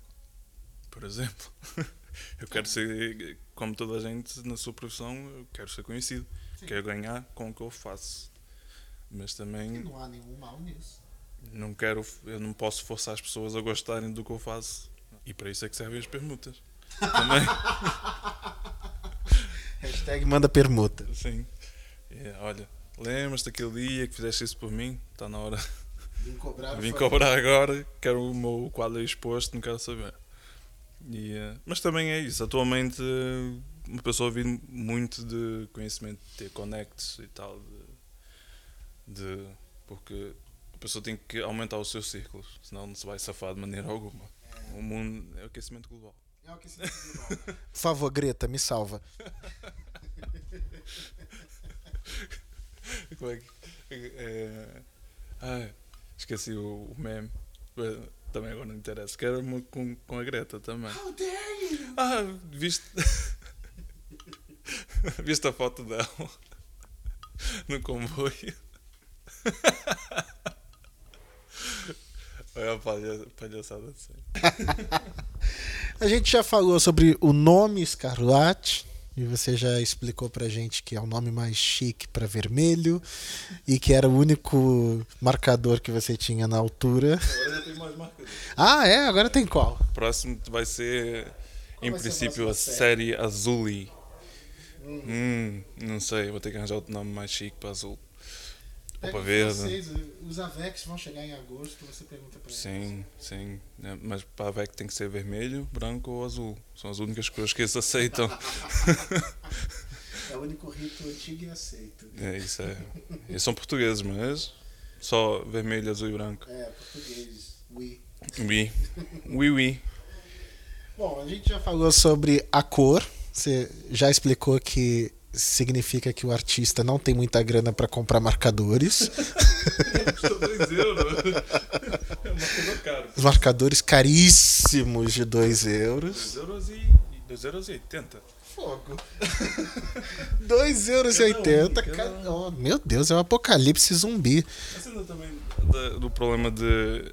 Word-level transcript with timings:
Por 0.90 1.04
exemplo, 1.04 1.52
eu 2.40 2.48
quero 2.48 2.66
ser, 2.66 3.38
como 3.54 3.74
toda 3.74 3.98
a 3.98 4.00
gente 4.00 4.46
na 4.46 4.56
sua 4.56 4.72
profissão, 4.72 5.14
eu 5.14 5.46
quero 5.52 5.68
ser 5.68 5.82
conhecido. 5.82 6.26
Sim. 6.58 6.66
Quero 6.66 6.82
ganhar 6.82 7.24
com 7.34 7.50
o 7.50 7.54
que 7.54 7.60
eu 7.60 7.70
faço. 7.70 8.32
Mas 9.10 9.34
também. 9.34 9.76
E 9.76 9.78
não 9.78 9.98
há 9.98 10.08
nenhum 10.08 10.36
mal 10.36 10.60
nisso. 10.60 11.02
Não 11.52 11.72
quero, 11.72 12.04
eu 12.24 12.40
não 12.40 12.52
posso 12.52 12.84
forçar 12.84 13.14
as 13.14 13.20
pessoas 13.20 13.54
a 13.54 13.60
gostarem 13.60 14.12
do 14.12 14.24
que 14.24 14.30
eu 14.30 14.38
faço. 14.38 14.90
E 15.24 15.32
para 15.32 15.50
isso 15.50 15.64
é 15.64 15.68
que 15.68 15.76
servem 15.76 15.98
as 15.98 16.06
permutas. 16.06 16.62
Também. 16.98 17.46
Hashtag 19.80 20.24
manda 20.24 20.48
permuta. 20.48 21.06
Sim. 21.14 21.46
Yeah, 22.10 22.42
olha, 22.42 22.68
lembras 22.98 23.42
daquele 23.42 23.70
dia 23.70 24.08
que 24.08 24.14
fizeste 24.14 24.44
isso 24.44 24.56
por 24.56 24.72
mim? 24.72 25.00
Está 25.12 25.28
na 25.28 25.38
hora. 25.38 25.58
Vim 26.18 26.36
cobrar, 26.36 26.74
Vim 26.74 26.92
cobrar 26.92 27.38
agora, 27.38 27.86
quero 28.00 28.22
o 28.22 28.34
meu 28.34 28.70
quadro 28.72 29.02
exposto, 29.02 29.54
não 29.54 29.60
quero 29.60 29.78
saber. 29.78 30.12
E, 31.08 31.34
uh, 31.34 31.60
mas 31.64 31.80
também 31.80 32.10
é 32.10 32.20
isso. 32.20 32.44
Atualmente, 32.44 33.00
uma 33.88 34.02
pessoa 34.02 34.30
vive 34.30 34.60
muito 34.68 35.24
de 35.24 35.66
conhecimento, 35.72 36.20
de 36.30 36.36
ter 36.36 36.50
connects 36.50 37.18
e 37.18 37.28
tal. 37.28 37.58
De, 39.06 39.14
de, 39.14 39.46
porque 39.86 40.34
a 40.74 40.78
pessoa 40.78 41.02
tem 41.02 41.16
que 41.16 41.40
aumentar 41.40 41.78
os 41.78 41.90
seus 41.90 42.10
círculos, 42.10 42.60
senão 42.62 42.86
não 42.86 42.94
se 42.94 43.06
vai 43.06 43.18
safar 43.18 43.54
de 43.54 43.60
maneira 43.60 43.88
alguma. 43.88 44.24
É. 44.24 44.78
O 44.78 44.82
mundo 44.82 45.36
é 45.38 45.44
aquecimento 45.44 45.88
global. 45.88 46.14
É 46.46 46.50
aquecimento 46.52 46.92
global. 46.92 47.38
Por 47.72 47.78
favor, 47.80 48.10
Greta, 48.10 48.46
me 48.46 48.58
salva. 48.58 49.00
Como 53.18 53.30
é 53.30 53.36
que. 53.36 53.44
É, 53.90 54.82
ah, 55.40 55.68
esqueci 56.16 56.52
o, 56.52 56.94
o 56.96 57.00
meme. 57.00 57.30
Também 58.32 58.52
agora 58.52 58.66
não 58.66 58.74
interessa. 58.74 59.16
Quero 59.16 59.42
com, 59.70 59.96
com 59.96 60.18
a 60.18 60.24
Greta 60.24 60.60
também. 60.60 60.90
How 60.90 61.12
dare 61.12 61.72
you? 61.72 61.94
Ah, 61.96 62.22
viste. 62.50 62.84
viste 65.24 65.48
a 65.48 65.52
foto 65.52 65.82
dela 65.84 66.08
no 67.68 67.80
comboio? 67.80 68.54
Olha 72.56 72.72
a 72.74 72.78
palhaçada 73.36 73.92
de 73.92 73.98
A 76.00 76.08
gente 76.08 76.32
já 76.32 76.42
falou 76.42 76.80
sobre 76.80 77.16
o 77.20 77.32
nome 77.32 77.82
Escarlate. 77.82 78.84
E 79.18 79.24
você 79.24 79.56
já 79.56 79.80
explicou 79.80 80.30
pra 80.30 80.48
gente 80.48 80.80
que 80.80 80.94
é 80.94 81.00
o 81.00 81.06
nome 81.06 81.32
mais 81.32 81.56
chique 81.56 82.06
para 82.06 82.24
vermelho 82.24 83.02
e 83.66 83.76
que 83.76 83.92
era 83.92 84.08
o 84.08 84.16
único 84.16 85.04
marcador 85.20 85.80
que 85.80 85.90
você 85.90 86.16
tinha 86.16 86.46
na 86.46 86.56
altura. 86.56 87.18
Agora 87.20 87.56
já 87.56 87.62
tem 87.62 87.74
mais 87.74 87.96
marcadores. 87.96 88.32
Ah, 88.56 88.86
é? 88.86 89.08
Agora 89.08 89.28
tem 89.28 89.44
qual? 89.44 89.76
O 89.90 89.92
próximo 89.92 90.38
vai 90.48 90.64
ser, 90.64 91.24
qual 91.24 91.88
em 91.88 91.90
vai 91.90 91.98
princípio, 91.98 92.44
ser 92.44 92.46
a, 92.46 92.50
a 92.50 92.54
série 92.54 93.16
Azuli. 93.16 93.90
Hum. 94.86 95.02
hum. 95.04 95.62
não 95.82 95.98
sei, 95.98 96.30
vou 96.30 96.38
ter 96.38 96.52
que 96.52 96.56
arranjar 96.56 96.76
outro 96.76 96.92
nome 96.92 97.12
mais 97.12 97.28
chique 97.28 97.56
para 97.58 97.70
azul. 97.70 97.98
Roupa 99.02 99.20
verde. 99.20 99.54
Vocês, 99.54 99.88
os 100.22 100.38
AVEX 100.38 100.84
vão 100.84 100.98
chegar 100.98 101.24
em 101.24 101.32
agosto, 101.32 101.84
você 101.86 102.04
pergunta 102.04 102.38
pra 102.38 102.52
Sim, 102.52 103.04
sim. 103.18 103.60
É, 103.82 103.96
Mas 104.02 104.22
para 104.24 104.48
a 104.48 104.50
VEC 104.50 104.74
tem 104.74 104.86
que 104.86 104.94
ser 104.94 105.08
vermelho, 105.08 105.68
branco 105.72 106.10
ou 106.10 106.24
azul. 106.24 106.58
São 106.74 106.90
as 106.90 106.98
únicas 106.98 107.28
cores 107.28 107.52
que 107.52 107.62
eles 107.62 107.74
aceitam. 107.76 108.28
É 110.30 110.36
o 110.36 110.40
único 110.42 110.68
rito 110.70 111.08
antigo 111.08 111.44
e 111.44 111.50
aceito. 111.50 112.06
É, 112.18 112.36
isso 112.36 112.62
é. 112.62 112.76
Eles 113.28 113.42
são 113.42 113.54
portugueses, 113.54 114.02
mas 114.02 114.52
só 115.00 115.42
vermelho, 115.44 115.90
azul 115.90 116.08
e 116.08 116.12
branco. 116.12 116.46
É, 116.50 116.64
português. 116.64 117.56
Oui. 117.70 118.02
Oui. 118.40 118.72
Oui, 119.26 119.50
oui. 119.50 119.80
Bom, 120.96 121.22
a 121.22 121.28
gente 121.28 121.48
já 121.48 121.60
falou 121.60 121.92
sobre 121.92 122.46
a 122.50 122.62
cor. 122.62 123.06
Você 123.32 123.70
já 123.90 124.10
explicou 124.10 124.58
que 124.58 125.12
significa 125.38 126.12
que 126.12 126.26
o 126.26 126.32
artista 126.32 126.82
não 126.84 126.98
tem 126.98 127.14
muita 127.14 127.42
grana 127.42 127.72
para 127.72 127.86
comprar 127.88 128.20
marcadores. 128.20 129.08
Custou 130.20 130.38
2 130.38 130.72
euros. 130.72 131.18
É 131.18 132.30
coisa 132.30 132.78
cara. 132.82 133.08
Os 133.16 133.22
marcadores 133.24 133.80
caríssimos 133.80 135.12
de 135.14 135.24
2 135.24 135.66
euros. 135.66 136.34
2 136.34 136.36
euros 136.36 136.68
e 136.70 136.86
2 137.28 137.44
euros 137.44 137.68
e 137.68 137.72
80. 137.72 138.20
Fogo. 138.54 138.96
2 140.40 140.88
euros 140.88 141.18
e 141.20 141.32
Cada 141.32 141.38
um, 141.38 141.38
80. 141.38 141.82
cada 141.82 141.96
ca- 141.96 142.30
um. 142.30 142.46
oh, 142.46 142.50
meu 142.50 142.80
Deus, 142.84 143.10
é 143.10 143.14
um 143.14 143.18
apocalipse 143.18 143.94
zumbi. 143.94 144.44
Mas 144.74 144.86
ainda 144.86 145.04
também 145.04 145.30
da- 145.64 145.98
do 145.98 146.10
problema 146.10 146.50
de, 146.50 147.12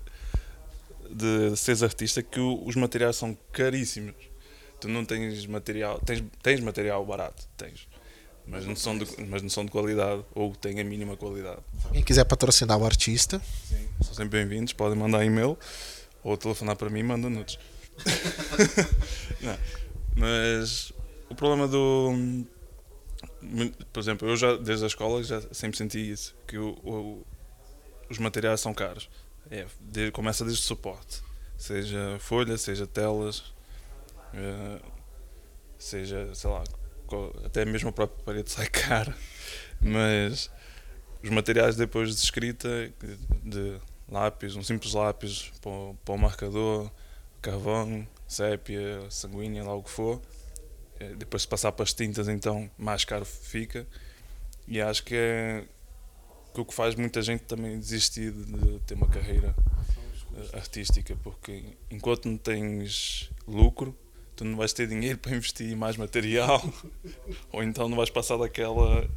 de 1.11 1.55
seres 1.57 1.83
artista 1.83 2.23
que 2.23 2.39
o- 2.39 2.65
os 2.65 2.75
materiais 2.75 3.15
são 3.15 3.37
caríssimos. 3.51 4.15
Tu 4.81 4.87
não 4.87 5.05
tens 5.05 5.45
material, 5.45 5.99
tens, 6.05 6.23
tens 6.41 6.59
material 6.59 7.05
barato, 7.05 7.43
tens. 7.57 7.87
Mas 8.47 8.65
não, 8.65 8.75
são 8.75 8.97
de, 8.97 9.05
mas 9.25 9.41
não 9.41 9.49
são 9.49 9.65
de 9.65 9.71
qualidade, 9.71 10.23
ou 10.35 10.53
têm 10.55 10.79
a 10.79 10.83
mínima 10.83 11.17
qualidade. 11.17 11.61
Alguém 11.85 12.03
quiser 12.03 12.23
patrocinar 12.25 12.77
o 12.77 12.85
artista, 12.85 13.41
Sim. 13.67 13.87
São 14.03 14.13
sempre 14.13 14.39
bem-vindos, 14.39 14.73
podem 14.73 14.97
mandar 14.97 15.25
e-mail 15.25 15.57
ou 16.23 16.37
telefonar 16.37 16.75
para 16.75 16.89
mim 16.89 16.99
e 16.99 17.03
mandam 17.03 17.29
nudes. 17.29 17.57
Mas 20.15 20.91
o 21.29 21.35
problema 21.35 21.67
do. 21.67 22.13
Por 23.93 23.99
exemplo, 23.99 24.27
eu 24.27 24.35
já 24.35 24.55
desde 24.57 24.83
a 24.85 24.87
escola 24.87 25.23
já 25.23 25.41
sempre 25.51 25.77
senti 25.77 26.11
isso, 26.11 26.35
que 26.47 26.57
o- 26.57 26.77
o- 26.83 27.25
os 28.09 28.17
materiais 28.17 28.59
são 28.59 28.73
caros. 28.73 29.09
É, 29.49 29.65
de- 29.79 30.11
começa 30.11 30.43
desde 30.43 30.61
o 30.61 30.65
suporte, 30.65 31.21
seja 31.57 32.17
folha, 32.19 32.57
seja 32.57 32.87
telas, 32.87 33.43
eh, 34.33 34.79
seja, 35.77 36.33
sei 36.33 36.49
lá, 36.49 36.63
até 37.45 37.65
mesmo 37.65 37.89
a 37.89 37.91
própria 37.91 38.23
parede 38.23 38.51
sai 38.51 38.67
cara. 38.71 39.15
Mas 39.81 40.49
os 41.23 41.29
materiais 41.29 41.75
depois 41.75 42.09
de 42.15 42.21
escrita, 42.21 42.67
de 43.43 43.77
lápis, 44.09 44.55
um 44.55 44.63
simples 44.63 44.93
lápis 44.93 45.51
para, 45.61 45.71
o- 46.13 46.17
marcador, 46.17 46.91
carvão, 47.41 48.07
sépia, 48.27 49.05
sanguínea, 49.09 49.63
lá 49.63 49.73
o 49.75 49.83
que 49.83 49.89
for. 49.89 50.21
Eh, 50.99 51.13
Depois 51.15 51.41
se 51.43 51.47
passar 51.47 51.71
para 51.71 51.83
as 51.83 51.93
tintas 51.93 52.27
então 52.27 52.69
mais 52.77 53.03
caro 53.05 53.25
fica. 53.25 53.85
E 54.67 54.81
acho 54.81 55.03
que 55.03 55.15
é 55.15 55.63
que 56.53 56.61
o 56.61 56.65
que 56.65 56.73
faz 56.73 56.95
muita 56.95 57.21
gente 57.21 57.43
também 57.43 57.77
desistir 57.77 58.31
de 58.31 58.45
de 58.45 58.79
ter 58.79 58.93
uma 58.95 59.07
carreira 59.07 59.53
eh, 60.35 60.57
artística, 60.57 61.15
porque 61.23 61.63
enquanto 61.91 62.27
não 62.29 62.37
tens 62.37 63.29
lucro, 63.47 63.95
tu 64.35 64.43
não 64.45 64.57
vais 64.57 64.73
ter 64.73 64.87
dinheiro 64.87 65.17
para 65.17 65.35
investir 65.35 65.71
em 65.71 65.75
mais 65.75 65.97
material, 65.97 66.61
ou 67.51 67.63
então 67.63 67.87
não 67.87 67.97
vais 67.97 68.09
passar 68.09 68.37
daquela 68.37 69.07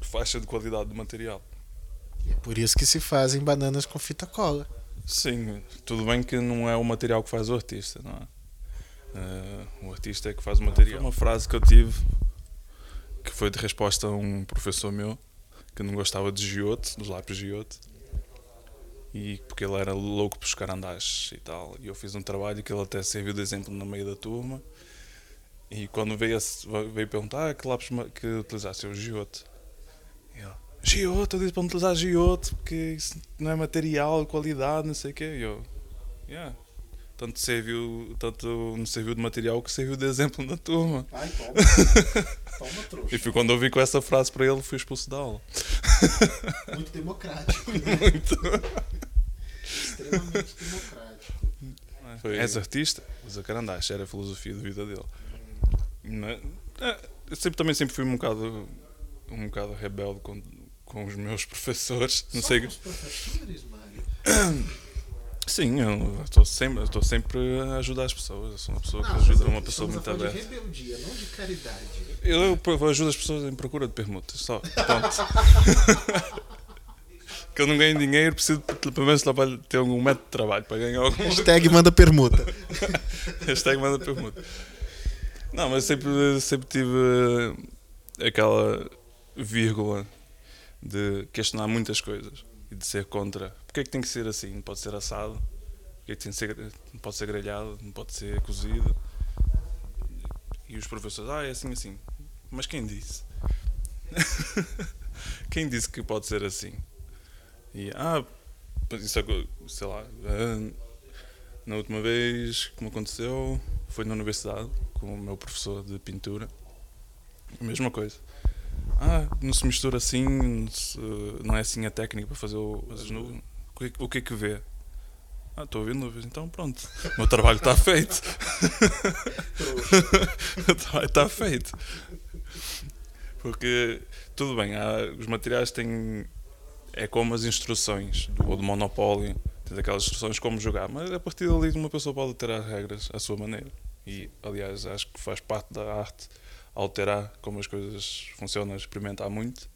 faixa 0.00 0.40
de 0.40 0.46
qualidade 0.46 0.88
do 0.88 0.94
material. 0.94 1.42
é 2.28 2.34
por 2.34 2.58
isso 2.58 2.76
que 2.76 2.86
se 2.86 3.00
fazem 3.00 3.42
bananas 3.42 3.86
com 3.86 3.98
fita 3.98 4.26
cola. 4.26 4.66
Sim, 5.06 5.62
tudo 5.84 6.04
bem 6.04 6.22
que 6.22 6.38
não 6.38 6.68
é 6.68 6.76
o 6.76 6.84
material 6.84 7.22
que 7.22 7.30
faz 7.30 7.48
o 7.50 7.54
artista, 7.54 8.00
não 8.04 8.12
é? 8.12 8.28
Eh, 9.14 9.66
o 9.82 9.92
artista 9.92 10.30
é 10.30 10.34
que 10.34 10.42
faz 10.42 10.58
o 10.58 10.62
material. 10.62 10.98
Foi 10.98 11.06
uma 11.06 11.12
frase 11.12 11.48
que 11.48 11.56
eu 11.56 11.60
tive 11.60 11.92
que 13.24 13.30
foi 13.30 13.50
de 13.50 13.58
resposta 13.58 14.06
a 14.06 14.10
um 14.10 14.44
professor 14.44 14.90
meu 14.90 15.18
que 15.74 15.82
não 15.82 15.94
gostava 15.94 16.30
de 16.30 16.46
giote, 16.46 16.98
dos 16.98 17.08
lápis 17.08 17.36
giote, 17.36 17.78
e 19.14 19.38
porque 19.48 19.64
ele 19.64 19.74
era 19.74 19.92
louco 19.92 20.38
por 20.38 20.44
buscar 20.46 20.70
andares 20.70 21.30
e 21.32 21.38
tal. 21.38 21.76
E 21.80 21.86
eu 21.86 21.94
fiz 21.94 22.14
um 22.14 22.22
trabalho 22.22 22.62
que 22.62 22.72
ele 22.72 22.82
até 22.82 23.02
serviu 23.02 23.32
de 23.32 23.40
exemplo 23.40 23.72
no 23.72 23.84
meio 23.84 24.06
da 24.06 24.16
turma. 24.16 24.62
E 25.70 25.88
quando 25.88 26.16
veio, 26.16 26.36
a- 26.36 26.82
veio 26.92 27.08
perguntar 27.08 27.50
ah, 27.50 27.54
que 27.54 27.66
lápis 27.66 27.88
que 28.14 28.26
utilizaste, 28.26 28.84
eu 28.86 28.94
giote. 28.94 29.44
E 30.34 30.40
ele, 30.40 30.52
Giote, 30.82 31.34
eu 31.34 31.40
disse 31.40 31.52
para 31.52 31.62
não 31.62 31.66
utilizar 31.68 31.94
giote 31.94 32.54
porque 32.56 32.74
isso 32.96 33.14
não 33.38 33.50
é 33.50 33.54
material 33.54 34.22
de 34.24 34.30
qualidade, 34.30 34.86
não 34.86 34.94
sei 34.94 35.12
o 35.12 35.14
quê. 35.14 35.36
E 35.38 35.42
eu, 35.42 35.62
yeah. 36.28 36.54
Tanto, 37.16 37.38
serviu, 37.38 38.16
tanto 38.18 38.74
não 38.76 38.84
serviu 38.84 39.14
de 39.14 39.20
material 39.20 39.62
que 39.62 39.70
serviu 39.70 39.96
de 39.96 40.04
exemplo 40.06 40.44
na 40.44 40.56
turma. 40.56 41.06
Ai, 41.12 41.28
toma. 41.28 41.52
toma, 42.58 42.82
trouxa. 42.90 43.14
E 43.14 43.18
foi 43.18 43.30
quando 43.32 43.50
eu 43.52 43.58
vi 43.60 43.70
com 43.70 43.78
essa 43.80 44.02
frase 44.02 44.32
para 44.32 44.44
ele, 44.44 44.60
fui 44.60 44.76
expulso 44.76 45.08
da 45.08 45.18
aula. 45.18 45.40
Muito 46.74 46.90
democrático. 46.90 47.70
né? 47.70 47.78
Muito. 48.02 48.36
Extremamente 49.92 50.54
democrático. 50.60 51.32
Foi, 52.20 52.36
És 52.36 52.56
artista? 52.56 53.02
Usa 53.26 53.42
carandás, 53.42 53.90
era 53.90 54.04
a 54.04 54.06
filosofia 54.06 54.52
de 54.52 54.60
vida 54.60 54.84
dele. 54.84 55.04
Mas, 56.04 56.40
é, 56.80 57.08
eu 57.30 57.36
sempre, 57.36 57.56
também 57.56 57.74
sempre 57.74 57.94
fui 57.94 58.04
um 58.04 58.12
bocado, 58.12 58.68
um 59.30 59.46
bocado 59.46 59.72
rebelde 59.74 60.20
com, 60.20 60.42
com 60.84 61.04
os 61.04 61.14
meus 61.14 61.44
professores. 61.46 62.26
Não 62.34 62.42
sei. 62.42 62.60
Somos 62.60 62.76
professores, 62.76 63.64
Mário. 63.64 64.82
Sim, 65.44 65.80
eu 65.80 66.22
estou 66.22 66.44
sempre, 66.44 66.84
estou 66.84 67.02
sempre 67.02 67.60
a 67.60 67.76
ajudar 67.76 68.04
as 68.04 68.14
pessoas. 68.14 68.52
Eu 68.52 68.58
sou 68.58 68.74
uma 68.74 68.80
pessoa 68.80 69.02
que 69.04 69.10
ajuda 69.10 69.44
uma 69.46 69.60
pessoa 69.62 69.90
muito 69.90 70.08
a 70.08 70.12
aberta. 70.12 70.38
de 70.38 70.42
rebeldia, 70.44 70.98
não 70.98 71.14
de 71.14 71.26
caridade. 71.26 71.86
Eu, 72.22 72.58
eu 72.64 72.88
ajudo 72.88 73.10
as 73.10 73.16
pessoas 73.16 73.52
em 73.52 73.54
procura 73.54 73.88
de 73.88 73.92
permutas, 73.92 74.40
só. 74.40 74.60
Pronto. 74.60 75.08
que 77.54 77.62
eu 77.62 77.66
não 77.66 77.76
ganho 77.76 77.98
dinheiro, 77.98 78.34
preciso 78.34 78.60
pelo 78.60 79.06
menos 79.06 79.22
trabalho, 79.22 79.58
ter 79.58 79.76
algum 79.76 80.00
método 80.00 80.24
de 80.24 80.30
trabalho 80.30 80.64
para 80.64 80.78
ganhar 80.78 81.00
algum 81.00 81.22
Hashtag 81.22 81.68
manda 81.68 81.92
permuta. 81.92 82.44
Hashtag 83.46 83.78
manda 83.78 84.02
permuta. 84.02 84.42
Não, 85.52 85.68
mas 85.68 85.84
sempre, 85.84 86.40
sempre 86.40 86.66
tive 86.66 87.54
aquela 88.26 88.90
vírgula 89.36 90.06
de 90.82 91.28
questionar 91.32 91.68
muitas 91.68 92.00
coisas 92.00 92.44
e 92.70 92.74
de 92.74 92.86
ser 92.86 93.04
contra. 93.04 93.50
Porquê 93.66 93.80
é 93.80 93.84
que 93.84 93.90
tem 93.90 94.00
que 94.00 94.08
ser 94.08 94.26
assim? 94.26 94.54
Não 94.54 94.62
pode 94.62 94.80
ser 94.80 94.94
assado? 94.94 95.34
Porquê 95.98 96.12
é 96.12 96.16
que 96.16 96.22
tem 96.22 96.32
que 96.32 96.38
ser, 96.38 96.56
não 96.92 97.00
pode 97.00 97.16
ser 97.16 97.26
grelhado? 97.26 97.78
Não 97.82 97.92
pode 97.92 98.14
ser 98.14 98.40
cozido? 98.40 98.96
E 100.68 100.78
os 100.78 100.86
professores, 100.86 101.30
ah, 101.30 101.44
é 101.44 101.50
assim, 101.50 101.70
assim. 101.70 101.98
Mas 102.50 102.66
quem 102.66 102.86
disse? 102.86 103.24
quem 105.50 105.68
disse 105.68 105.88
que 105.88 106.02
pode 106.02 106.26
ser 106.26 106.42
assim? 106.44 106.72
E, 107.74 107.90
ah, 107.94 108.24
isso 108.92 109.18
é, 109.18 109.24
sei 109.68 109.86
lá, 109.86 110.04
ah, 110.26 110.70
na 111.64 111.76
última 111.76 112.00
vez 112.00 112.66
que 112.76 112.82
me 112.82 112.90
aconteceu 112.90 113.60
foi 113.88 114.04
na 114.04 114.14
universidade 114.14 114.68
com 114.94 115.14
o 115.14 115.18
meu 115.18 115.36
professor 115.36 115.84
de 115.84 115.98
pintura. 115.98 116.48
A 117.60 117.64
mesma 117.64 117.90
coisa. 117.90 118.16
Ah, 119.00 119.26
não 119.42 119.52
se 119.52 119.66
mistura 119.66 119.98
assim, 119.98 120.24
não, 120.24 120.68
se- 120.70 120.98
não 121.44 121.56
é 121.56 121.60
assim 121.60 121.84
a 121.86 121.90
técnica 121.90 122.26
para 122.28 122.36
fazer 122.36 122.56
o, 122.56 122.84
as 122.90 123.10
nuvens. 123.10 123.42
O 123.74 123.78
que, 123.78 123.92
o 123.98 124.08
que 124.08 124.18
é 124.18 124.20
que 124.20 124.34
vê? 124.34 124.60
Ah, 125.56 125.64
estou 125.64 125.82
a 125.82 125.84
ver 125.84 125.94
nuvens, 125.94 126.24
então 126.24 126.48
pronto. 126.48 126.82
O 127.14 127.18
meu 127.18 127.28
trabalho 127.28 127.58
está 127.58 127.76
feito. 127.76 128.22
o 130.70 130.74
trabalho 130.74 131.06
está 131.06 131.28
feito. 131.28 131.72
Porque, 133.40 134.00
tudo 134.36 134.56
bem, 134.56 134.74
há- 134.76 135.12
os 135.18 135.26
materiais 135.26 135.70
têm. 135.70 136.24
É 136.92 137.06
como 137.06 137.34
as 137.34 137.44
instruções 137.44 138.26
do, 138.28 138.50
ou 138.50 138.56
do 138.56 138.62
Monopólio, 138.62 139.34
tens 139.64 139.78
aquelas 139.78 140.02
instruções 140.02 140.38
como 140.38 140.60
jogar, 140.60 140.88
mas 140.88 141.10
a 141.10 141.18
partir 141.18 141.48
dali 141.48 141.70
uma 141.70 141.88
pessoa 141.88 142.14
pode 142.14 142.28
alterar 142.28 142.60
as 142.60 142.66
regras 142.66 143.08
à 143.12 143.18
sua 143.18 143.36
maneira. 143.36 143.70
E, 144.06 144.28
aliás, 144.42 144.84
acho 144.86 145.06
que 145.08 145.20
faz 145.20 145.40
parte 145.40 145.72
da 145.72 145.94
arte 145.94 146.28
alterar 146.74 147.32
como 147.40 147.60
as 147.60 147.66
coisas 147.66 148.28
funcionam, 148.36 148.76
experimentar 148.76 149.30
muito. 149.30 149.70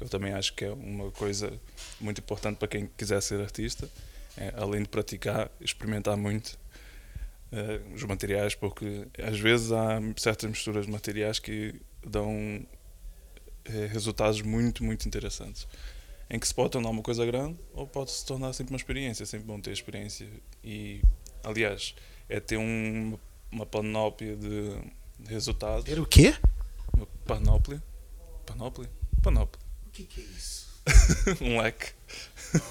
Eu 0.00 0.08
também 0.08 0.32
acho 0.32 0.54
que 0.54 0.64
é 0.64 0.70
uma 0.70 1.10
coisa 1.10 1.52
muito 2.00 2.20
importante 2.20 2.56
para 2.56 2.68
quem 2.68 2.88
quiser 2.96 3.20
ser 3.20 3.40
artista, 3.40 3.88
é, 4.36 4.52
além 4.56 4.82
de 4.82 4.88
praticar, 4.88 5.50
experimentar 5.60 6.16
muito 6.16 6.58
eh, 7.52 7.80
os 7.94 8.02
materiais, 8.04 8.54
porque 8.54 9.06
às 9.22 9.38
vezes 9.38 9.70
há 9.72 10.00
certas 10.16 10.48
misturas 10.48 10.86
de 10.86 10.90
materiais 10.90 11.38
que 11.38 11.74
dão 12.04 12.66
eh, 13.66 13.88
resultados 13.92 14.40
muito, 14.40 14.82
muito 14.82 15.06
interessantes. 15.06 15.68
Em 16.32 16.38
que 16.38 16.48
se 16.48 16.54
pode 16.54 16.70
tornar 16.70 16.88
uma 16.88 17.02
coisa 17.02 17.26
grande 17.26 17.58
ou 17.74 17.86
pode 17.86 18.10
se 18.10 18.24
tornar 18.24 18.54
sempre 18.54 18.72
uma 18.72 18.78
experiência, 18.78 19.22
é 19.22 19.26
sempre 19.26 19.46
bom 19.46 19.60
ter 19.60 19.70
experiência. 19.70 20.26
E, 20.64 21.02
aliás, 21.44 21.94
é 22.26 22.40
ter 22.40 22.56
um, 22.56 23.18
uma 23.50 23.66
panóplia 23.66 24.34
de 24.34 24.74
resultados. 25.28 25.84
Ter 25.84 26.00
o 26.00 26.06
quê? 26.06 26.34
Uma 26.96 27.06
panóplia? 27.26 27.82
Panóplia? 28.46 28.90
Panóplia. 29.22 29.62
O 29.86 29.90
que, 29.90 30.04
que 30.04 30.20
é 30.22 30.24
isso? 30.24 30.72
um 31.42 31.60
leque. 31.60 31.92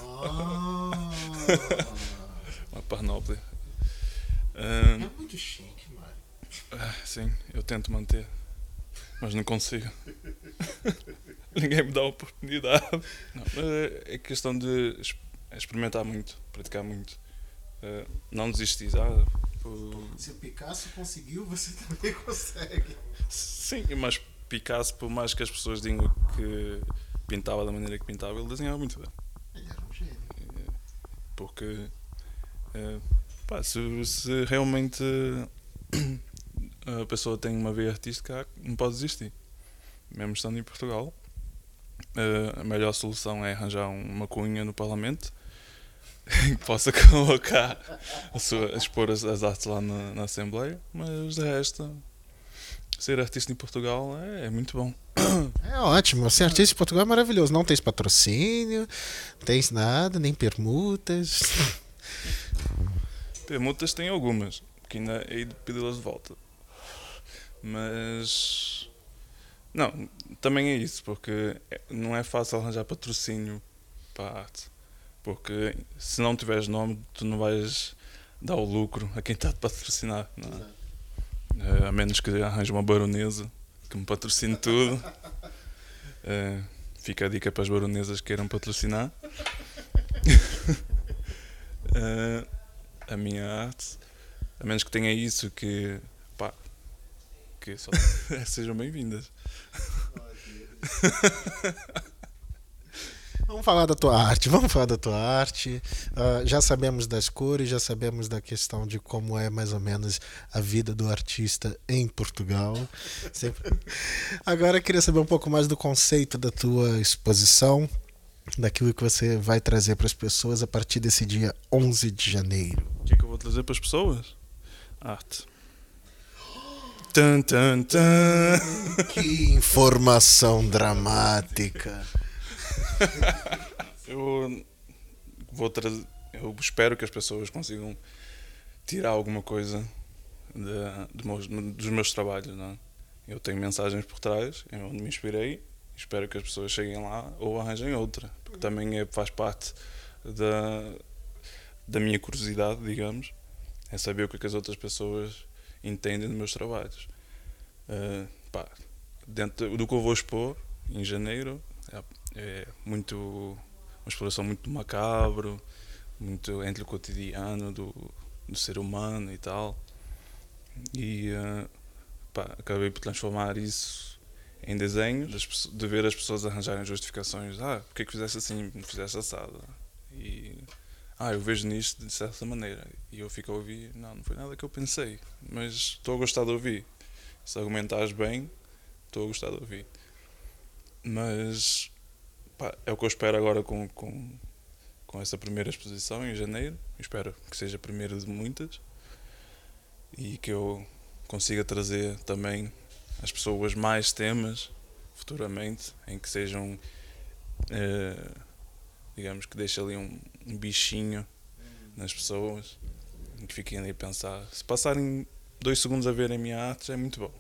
Oh. 0.04 0.92
Uma 2.74 2.82
panóplia. 2.84 3.38
É 4.56 5.04
Ah, 5.06 5.10
muito 5.18 5.38
chique, 5.38 5.94
mano. 5.94 6.08
ah, 6.72 6.96
sim, 7.06 7.32
eu 7.54 7.62
tento 7.62 7.92
manter, 7.92 8.26
mas 9.22 9.34
não 9.34 9.44
consigo. 9.44 9.90
Ninguém 11.56 11.84
me 11.84 11.92
dá 11.92 12.02
a 12.02 12.06
oportunidade. 12.06 12.86
Não, 13.36 13.44
é 13.64 14.16
é 14.16 14.18
questão 14.18 14.58
de 14.58 14.98
experimentar 15.52 16.04
muito, 16.06 16.38
praticar 16.52 16.84
muito. 16.84 17.20
Ah, 17.84 18.06
não 18.32 18.52
desistir. 18.52 18.90
Ah, 18.98 19.26
pô, 19.62 19.76
Se 20.18 20.32
o 20.32 20.36
Picasso 20.36 20.90
conseguiu, 20.96 21.46
você 21.46 21.72
também 21.86 22.14
consegue. 22.14 22.96
sim, 23.30 23.84
mas 23.98 24.20
Picasso, 24.48 24.96
por 24.96 25.10
mais 25.10 25.34
que 25.34 25.44
as 25.44 25.50
pessoas 25.52 25.82
digam 25.82 26.08
que 26.36 26.82
pintava 27.28 27.66
da 27.66 27.72
maneira 27.72 27.98
que 27.98 28.06
pintava, 28.06 28.38
ele 28.40 28.48
desenhava 28.48 28.78
muito 28.78 29.00
bem. 29.00 29.10
Ele 29.56 29.66
era 29.70 29.82
um 29.90 29.94
gênio. 29.94 30.16
porque 31.36 31.88
eh, 32.74 33.00
pá, 33.48 33.64
se, 33.64 33.80
se 34.06 34.46
realmente 34.46 35.04
a 36.86 37.06
pessoa 37.06 37.38
tem 37.38 37.56
uma 37.56 37.74
veia 37.74 37.92
artística 37.92 38.48
não 38.58 38.76
pode 38.76 38.94
desistir 38.96 39.32
mesmo 40.16 40.34
estando 40.34 40.58
em 40.58 40.64
Portugal 40.64 41.14
eh, 41.14 41.21
a 42.60 42.64
melhor 42.64 42.94
solução 42.94 43.46
é 43.46 43.54
arranjar 43.54 43.90
uma 43.90 44.28
cunha 44.28 44.66
no 44.66 44.74
Parlamento 44.74 45.32
que 46.26 46.66
possa 46.66 46.92
colocar 47.10 47.80
a 48.34 48.40
sua, 48.40 48.76
expor 48.76 49.10
as, 49.10 49.24
as 49.24 49.44
artes 49.44 49.66
lá 49.66 49.82
na, 49.82 50.14
na 50.14 50.24
Assembleia 50.24 50.80
mas 50.94 51.36
de 51.36 51.44
resto 51.44 51.96
ser 53.00 53.20
artista 53.20 53.52
em 53.52 53.56
Portugal 53.56 54.18
é, 54.22 54.46
é 54.46 54.50
muito 54.50 54.78
bom 54.78 54.94
É 55.72 55.80
ótimo. 55.80 56.30
Ser 56.30 56.46
artista 56.46 56.74
em 56.74 56.78
Portugal 56.78 57.04
é 57.04 57.06
maravilhoso. 57.06 57.54
Não 57.54 57.64
tens 57.64 57.80
patrocínio, 57.80 58.88
não 59.40 59.46
tens 59.46 59.72
nada, 59.72 60.20
nem 60.20 60.34
permutas. 60.34 61.42
Permutas 63.48 63.94
tem 63.94 64.08
algumas, 64.08 64.64
que 64.88 64.98
ainda 64.98 65.26
hei 65.30 65.44
de 65.44 65.54
pedi-las 65.56 65.98
de 65.98 66.02
volta. 66.02 66.36
Mas. 67.62 68.90
Não, 69.74 70.10
também 70.42 70.70
é 70.70 70.76
isso, 70.76 71.04
porque 71.04 71.56
é- 71.70 71.82
não 71.90 72.16
é 72.16 72.24
fácil 72.24 72.60
arranjar 72.60 72.84
patrocínio 72.86 73.62
para 74.14 74.26
a 74.30 74.40
arte. 74.42 74.70
Porque 75.24 75.76
se 75.98 76.20
não 76.22 76.36
tiveres 76.36 76.68
nome, 76.68 77.00
tu 77.14 77.24
não 77.26 77.38
vais 77.38 77.96
dar 78.42 78.56
o 78.56 78.66
lucro 78.66 79.10
a 79.16 79.22
quem 79.22 79.34
está 79.34 79.50
a 79.50 79.54
patrocinar. 79.54 80.30
É? 80.38 80.82
Eh, 81.84 81.88
A 81.88 81.92
menos 81.92 82.20
que 82.20 82.30
arranje 82.42 82.72
uma 82.72 82.82
baronesa 82.84 83.50
que 83.90 83.98
me 83.98 84.06
patrocine 84.06 84.56
tudo. 84.58 85.02
Eh, 86.24 86.62
fica 87.00 87.26
a 87.26 87.30
dica 87.30 87.52
para 87.52 87.64
as 87.64 87.70
baronesas 87.70 88.22
que 88.22 88.28
queiram 88.28 88.48
patrocinar. 88.48 89.12
Eh, 91.96 92.46
a 93.08 93.18
minha 93.18 93.46
arte, 93.66 93.98
a 94.60 94.66
menos 94.66 94.84
que 94.84 94.92
tenha 94.92 95.12
isso 95.12 95.50
que 95.52 96.00
pá, 96.38 96.54
que 97.60 97.76
só 97.78 97.92
sejam 98.46 98.76
bem-vindas. 98.76 99.32
Vamos 103.48 103.66
falar 103.66 103.86
da 103.86 103.96
tua 103.96 104.18
arte, 104.18 104.48
vamos 104.48 104.72
falar 104.72 104.86
da 104.86 104.96
tua 104.98 105.18
arte. 105.18 105.82
Ah, 106.16 106.42
já 106.46 106.62
sabemos 106.62 107.06
das 107.06 107.28
cores, 107.28 107.68
já 107.68 107.80
sabemos 107.82 108.30
da 108.30 108.40
questão 108.40 108.88
de 108.88 108.98
como 108.98 109.38
é 109.38 109.50
mais 109.50 109.74
ou 109.74 109.80
menos 109.80 110.22
a 110.54 110.62
vida 110.62 110.96
do 110.96 111.10
artista 111.10 111.78
em 111.88 112.08
Portugal. 112.08 112.78
Sempre- 113.34 113.78
Agora 114.46 114.78
eu 114.78 114.82
queria 114.82 115.02
saber 115.02 115.20
um 115.20 115.26
pouco 115.26 115.50
mais 115.50 115.68
do 115.68 115.76
conceito 115.76 116.38
da 116.38 116.50
tua 116.50 116.98
exposição, 117.02 117.90
daquilo 118.58 118.94
que 118.94 119.04
você 119.04 119.36
vai 119.36 119.60
trazer 119.60 119.98
para 119.98 120.06
as 120.08 120.14
pessoas 120.14 120.64
a 120.64 120.68
partir 120.68 121.02
desse 121.02 121.26
dia 121.26 121.54
11 121.70 122.10
de 122.10 122.32
janeiro. 122.32 122.88
O 123.02 123.04
que 123.04 123.16
é 123.16 123.18
que 123.18 123.24
eu 123.26 123.30
vou 123.30 123.38
trazer 123.38 123.64
para 123.64 123.74
as 123.74 123.80
pessoas? 123.80 124.28
Arte. 125.02 125.46
Tan, 127.14 127.42
tan, 127.42 127.84
tan. 127.84 128.60
Que 129.14 129.54
informação 129.54 130.66
dramática. 130.68 132.06
Eu 134.08 134.66
vou 135.52 135.70
trazer. 135.70 136.06
Eu 136.34 136.56
espero 136.60 136.96
que 136.96 137.04
as 137.04 137.10
pessoas 137.12 137.50
consigam 137.50 137.98
tirar 138.86 139.10
alguma 139.10 139.42
coisa 139.42 139.86
da- 140.56 141.08
do 141.14 141.26
meus- 141.28 141.48
dos 141.48 141.88
meus 141.88 142.14
trabalhos. 142.14 142.56
Não 142.56 142.72
é? 142.72 142.78
Eu 143.28 143.40
tenho 143.40 143.58
mensagens 143.60 144.06
por 144.06 144.20
trás, 144.20 144.66
é 144.72 144.78
onde 144.78 145.02
me 145.02 145.08
inspirei. 145.10 145.62
Espero 145.96 146.28
que 146.28 146.38
as 146.38 146.44
pessoas 146.44 146.72
cheguem 146.72 147.02
lá 147.02 147.32
ou 147.40 147.60
arranjem 147.60 147.94
outra, 147.94 148.32
porque 148.44 148.60
também 148.60 149.00
é, 149.00 149.06
faz 149.06 149.30
parte 149.30 149.74
da, 150.24 150.94
da 151.88 152.00
minha 152.00 152.18
curiosidade, 152.18 152.82
digamos, 152.84 153.34
é 153.92 153.98
saber 153.98 154.24
o 154.24 154.30
que, 154.30 154.38
é 154.38 154.40
que 154.40 154.48
as 154.48 154.54
outras 154.54 154.76
pessoas 154.78 155.46
entendem 155.84 156.28
dos 156.28 156.38
meus 156.38 156.54
trabalhos. 156.54 157.08
Ah, 157.90 158.28
pá, 158.52 158.68
dentro 159.28 159.78
do 159.78 159.88
que 159.88 159.94
eu 159.94 160.02
vou 160.02 160.14
expor 160.14 160.56
em 160.90 161.04
janeiro, 161.04 161.62
é, 161.92 162.04
é 162.36 162.68
muito 162.86 163.16
uma 164.06 164.10
exploração 164.10 164.44
muito 164.44 164.70
macabro, 164.70 165.62
muito 166.20 166.64
entre 166.64 166.84
o 166.84 166.86
cotidiano 166.86 167.72
do, 167.72 167.94
do 168.48 168.56
ser 168.58 168.78
humano 168.78 169.32
e 169.32 169.38
tal. 169.38 169.78
E 170.94 171.30
eh, 171.32 171.68
pá, 172.34 172.44
acabei 172.60 172.90
por 172.92 173.00
transformar 173.00 173.58
isso 173.58 174.20
em 174.64 174.78
desenho, 174.78 175.28
das 175.28 175.46
pesso- 175.46 175.72
de 175.72 175.88
ver 175.88 176.06
as 176.06 176.16
pessoas 176.16 176.46
arranjarem 176.46 176.86
justificações. 176.86 177.60
Ah, 177.60 177.82
porque 177.88 178.04
é 178.04 178.06
que 178.06 178.12
fizeste 178.12 178.38
assim, 178.38 178.72
não 178.74 178.84
fizeste 178.84 179.18
assado? 179.18 179.62
E 180.14 180.58
ah, 181.24 181.34
eu 181.34 181.40
vejo 181.40 181.68
nisto 181.68 182.04
de 182.04 182.12
certa 182.12 182.44
maneira. 182.48 182.84
E 183.12 183.20
eu 183.20 183.30
fico 183.30 183.52
a 183.52 183.56
ouvir, 183.56 183.92
não, 183.94 184.16
não 184.16 184.24
foi 184.24 184.36
nada 184.36 184.56
que 184.56 184.66
eu 184.66 184.70
pensei, 184.70 185.20
mas 185.52 185.74
estou 185.74 186.16
a 186.16 186.18
gostar 186.18 186.44
de 186.46 186.50
ouvir. 186.50 186.84
Se 187.46 187.60
argumentares 187.60 188.12
bem, 188.12 188.50
estou 189.06 189.26
a 189.26 189.28
gostar 189.28 189.52
de 189.52 189.58
ouvir. 189.58 189.86
Mas 191.04 191.92
pá, 192.58 192.76
é 192.88 192.92
o 192.92 192.98
que 192.98 193.06
eu 193.06 193.08
espero 193.08 193.38
agora 193.38 193.62
com, 193.62 193.88
com, 193.90 194.32
com 195.06 195.22
essa 195.22 195.38
primeira 195.38 195.70
exposição 195.70 196.26
em 196.26 196.34
janeiro. 196.34 196.76
Espero 196.98 197.36
que 197.52 197.56
seja 197.56 197.76
a 197.76 197.80
primeira 197.80 198.18
de 198.18 198.26
muitas 198.26 198.82
e 200.18 200.40
que 200.40 200.52
eu 200.52 200.84
consiga 201.28 201.64
trazer 201.64 202.18
também 202.22 202.74
às 203.22 203.32
pessoas 203.32 203.76
mais 203.76 204.12
temas 204.12 204.72
futuramente 205.14 205.94
em 206.08 206.18
que 206.18 206.28
sejam, 206.28 206.80
eh, 207.70 208.32
digamos, 209.16 209.46
que 209.46 209.56
deixe 209.56 209.80
ali 209.80 209.96
um, 209.96 210.20
um 210.46 210.58
bichinho 210.58 211.26
nas 211.96 212.14
pessoas 212.14 212.78
que 213.48 213.54
fiquem 213.54 213.78
ali 213.78 213.90
a 213.90 213.94
pensar. 213.94 214.46
Se 214.52 214.64
passarem 214.64 215.26
dois 215.60 215.80
segundos 215.80 216.08
a 216.08 216.12
ver 216.12 216.32
a 216.32 216.38
minha 216.38 216.60
arte, 216.60 216.92
é 216.92 216.96
muito 216.96 217.20
bom. 217.20 217.34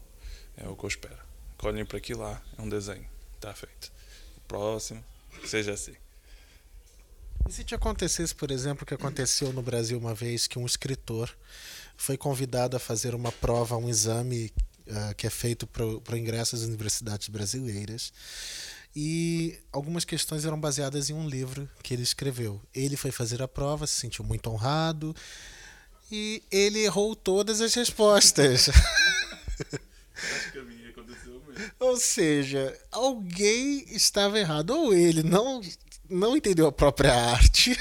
É 0.58 0.68
o 0.68 0.76
que 0.76 0.84
eu 0.84 0.88
espero. 0.88 1.18
Que 1.58 1.68
olhem 1.68 1.86
para 1.86 1.98
aquilo 1.98 2.22
lá, 2.22 2.42
é 2.58 2.62
um 2.62 2.70
desenho, 2.70 3.06
está 3.36 3.54
feito. 3.54 3.92
Próximo, 4.48 5.04
seja 5.46 5.74
assim. 5.74 5.96
E 7.48 7.52
se 7.52 7.64
te 7.64 7.74
acontecesse, 7.74 8.34
por 8.34 8.52
exemplo, 8.52 8.84
o 8.84 8.86
que 8.86 8.94
aconteceu 8.94 9.52
no 9.54 9.62
Brasil 9.62 9.98
uma 9.98 10.14
vez, 10.14 10.48
que 10.48 10.60
um 10.60 10.66
escritor 10.66 11.36
foi 11.96 12.18
convidado 12.18 12.76
a 12.76 12.80
fazer 12.80 13.14
uma 13.16 13.32
prova, 13.32 13.78
um 13.78 13.90
exame 13.90 14.52
ah, 14.90 15.14
que 15.14 15.26
é 15.26 15.30
feito 15.30 15.66
para 15.68 15.86
o 15.86 16.18
ingresso 16.18 16.56
às 16.56 16.64
universidades 16.64 17.30
brasileiras, 17.30 18.12
e 18.95 19.58
algumas 19.71 20.04
questões 20.04 20.45
eram 20.45 20.60
baseadas 20.60 21.10
em 21.10 21.13
um 21.13 21.27
livro 21.27 21.69
que 21.82 21.93
ele 21.93 22.04
escreveu. 22.04 22.62
Ele 22.73 22.97
foi 22.97 23.12
fazer 23.12 23.41
a 23.41 23.47
prova, 23.47 23.88
se 23.88 23.95
sentiu 23.95 24.23
muito 24.23 24.49
honrado, 24.49 25.15
e 26.12 26.43
ele 26.51 26.80
errou 26.80 27.15
todas 27.15 27.62
as 27.62 27.73
respostas. 27.73 28.69
Acho 28.69 30.51
que 30.51 30.60
a 30.60 30.63
minha 30.63 30.89
aconteceu 30.89 31.41
mesmo. 31.47 31.71
Ou 31.80 31.97
seja, 31.97 32.77
alguém 32.91 33.86
estava 33.88 34.38
errado. 34.38 34.71
Ou 34.71 34.93
ele 34.93 35.23
não, 35.23 35.62
não 36.10 36.36
entendeu 36.36 36.67
a 36.67 36.71
própria 36.71 37.13
arte, 37.13 37.77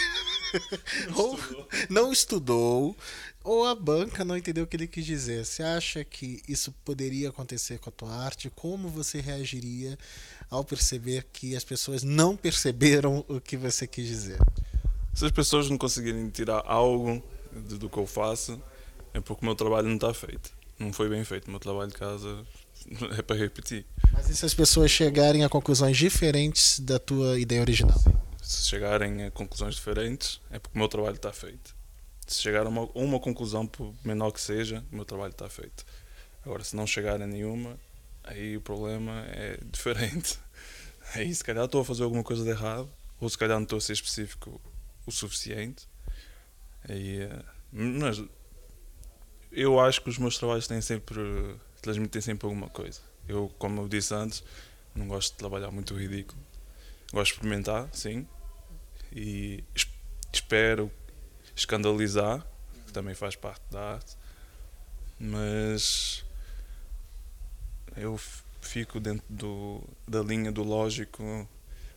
ou 1.16 1.38
não 1.88 2.12
estudou, 2.12 2.96
ou 3.42 3.66
a 3.66 3.74
banca 3.74 4.24
não 4.24 4.36
entendeu 4.36 4.64
o 4.64 4.66
que 4.66 4.76
ele 4.76 4.86
quis 4.86 5.04
dizer. 5.04 5.44
Você 5.44 5.62
acha 5.62 6.04
que 6.04 6.42
isso 6.46 6.72
poderia 6.84 7.30
acontecer 7.30 7.78
com 7.78 7.88
a 7.88 7.92
tua 7.92 8.14
arte? 8.14 8.50
Como 8.50 8.88
você 8.88 9.20
reagiria 9.20 9.98
ao 10.50 10.64
perceber 10.64 11.26
que 11.32 11.56
as 11.56 11.64
pessoas 11.64 12.02
não 12.02 12.36
perceberam 12.36 13.24
o 13.28 13.40
que 13.40 13.56
você 13.56 13.86
quis 13.86 14.06
dizer? 14.06 14.38
Se 15.14 15.24
as 15.24 15.32
pessoas 15.32 15.68
não 15.70 15.78
conseguirem 15.78 16.28
tirar 16.28 16.62
algo 16.66 17.22
do 17.52 17.88
que 17.88 17.98
eu 17.98 18.06
faço, 18.06 18.60
é 19.12 19.20
porque 19.20 19.42
o 19.42 19.46
meu 19.46 19.54
trabalho 19.54 19.88
não 19.88 19.96
está 19.96 20.12
feito. 20.12 20.52
Não 20.78 20.92
foi 20.92 21.08
bem 21.08 21.24
feito. 21.24 21.48
O 21.48 21.50
meu 21.50 21.60
trabalho 21.60 21.90
de 21.90 21.96
casa 21.96 22.44
é 23.18 23.22
para 23.22 23.36
repetir. 23.36 23.86
Mas 24.12 24.28
e 24.28 24.36
se 24.36 24.44
as 24.44 24.54
pessoas 24.54 24.90
chegarem 24.90 25.44
a 25.44 25.48
conclusões 25.48 25.96
diferentes 25.96 26.78
da 26.80 26.98
tua 26.98 27.38
ideia 27.38 27.60
original? 27.60 27.98
Se 28.42 28.68
chegarem 28.68 29.24
a 29.24 29.30
conclusões 29.30 29.74
diferentes, 29.74 30.40
é 30.50 30.58
porque 30.58 30.76
o 30.76 30.78
meu 30.78 30.88
trabalho 30.88 31.16
está 31.16 31.32
feito. 31.32 31.79
Se 32.30 32.42
chegar 32.42 32.64
a 32.64 32.68
uma, 32.68 32.88
uma 32.94 33.18
conclusão, 33.18 33.66
por 33.66 33.92
menor 34.04 34.30
que 34.30 34.40
seja, 34.40 34.84
o 34.92 34.94
meu 34.94 35.04
trabalho 35.04 35.32
está 35.32 35.48
feito. 35.48 35.84
Agora, 36.44 36.62
se 36.62 36.76
não 36.76 36.86
chegar 36.86 37.20
a 37.20 37.26
nenhuma, 37.26 37.76
aí 38.22 38.56
o 38.56 38.60
problema 38.60 39.24
é 39.26 39.58
diferente. 39.66 40.38
aí 41.12 41.34
se 41.34 41.42
calhar 41.42 41.64
estou 41.64 41.80
a 41.80 41.84
fazer 41.84 42.04
alguma 42.04 42.22
coisa 42.22 42.44
de 42.44 42.50
errado, 42.50 42.88
ou 43.20 43.28
se 43.28 43.36
calhar 43.36 43.56
não 43.56 43.64
estou 43.64 43.78
a 43.78 43.80
ser 43.80 43.94
específico 43.94 44.60
o 45.04 45.10
suficiente. 45.10 45.88
Aí, 46.88 47.22
eh, 47.22 47.42
mas 47.72 48.22
eu 49.50 49.80
acho 49.80 50.00
que 50.00 50.08
os 50.08 50.16
meus 50.16 50.38
trabalhos 50.38 50.68
têm 50.68 50.80
sempre, 50.80 51.20
transmitem 51.82 52.22
sempre 52.22 52.46
alguma 52.46 52.68
coisa. 52.68 53.00
Eu, 53.26 53.52
como 53.58 53.80
eu 53.80 53.88
disse 53.88 54.14
antes, 54.14 54.44
não 54.94 55.08
gosto 55.08 55.32
de 55.32 55.38
trabalhar 55.38 55.72
muito 55.72 55.96
ridículo. 55.96 56.40
Gosto 57.12 57.32
de 57.32 57.38
experimentar, 57.38 57.88
sim, 57.92 58.24
e 59.10 59.64
espero 60.32 60.92
escandalizar, 61.60 62.44
que 62.86 62.92
também 62.92 63.14
faz 63.14 63.36
parte 63.36 63.62
da 63.70 63.94
arte, 63.94 64.16
mas 65.18 66.24
eu 67.96 68.18
fico 68.60 68.98
dentro 68.98 69.24
do, 69.28 69.82
da 70.08 70.22
linha 70.22 70.50
do 70.50 70.62
lógico, 70.62 71.48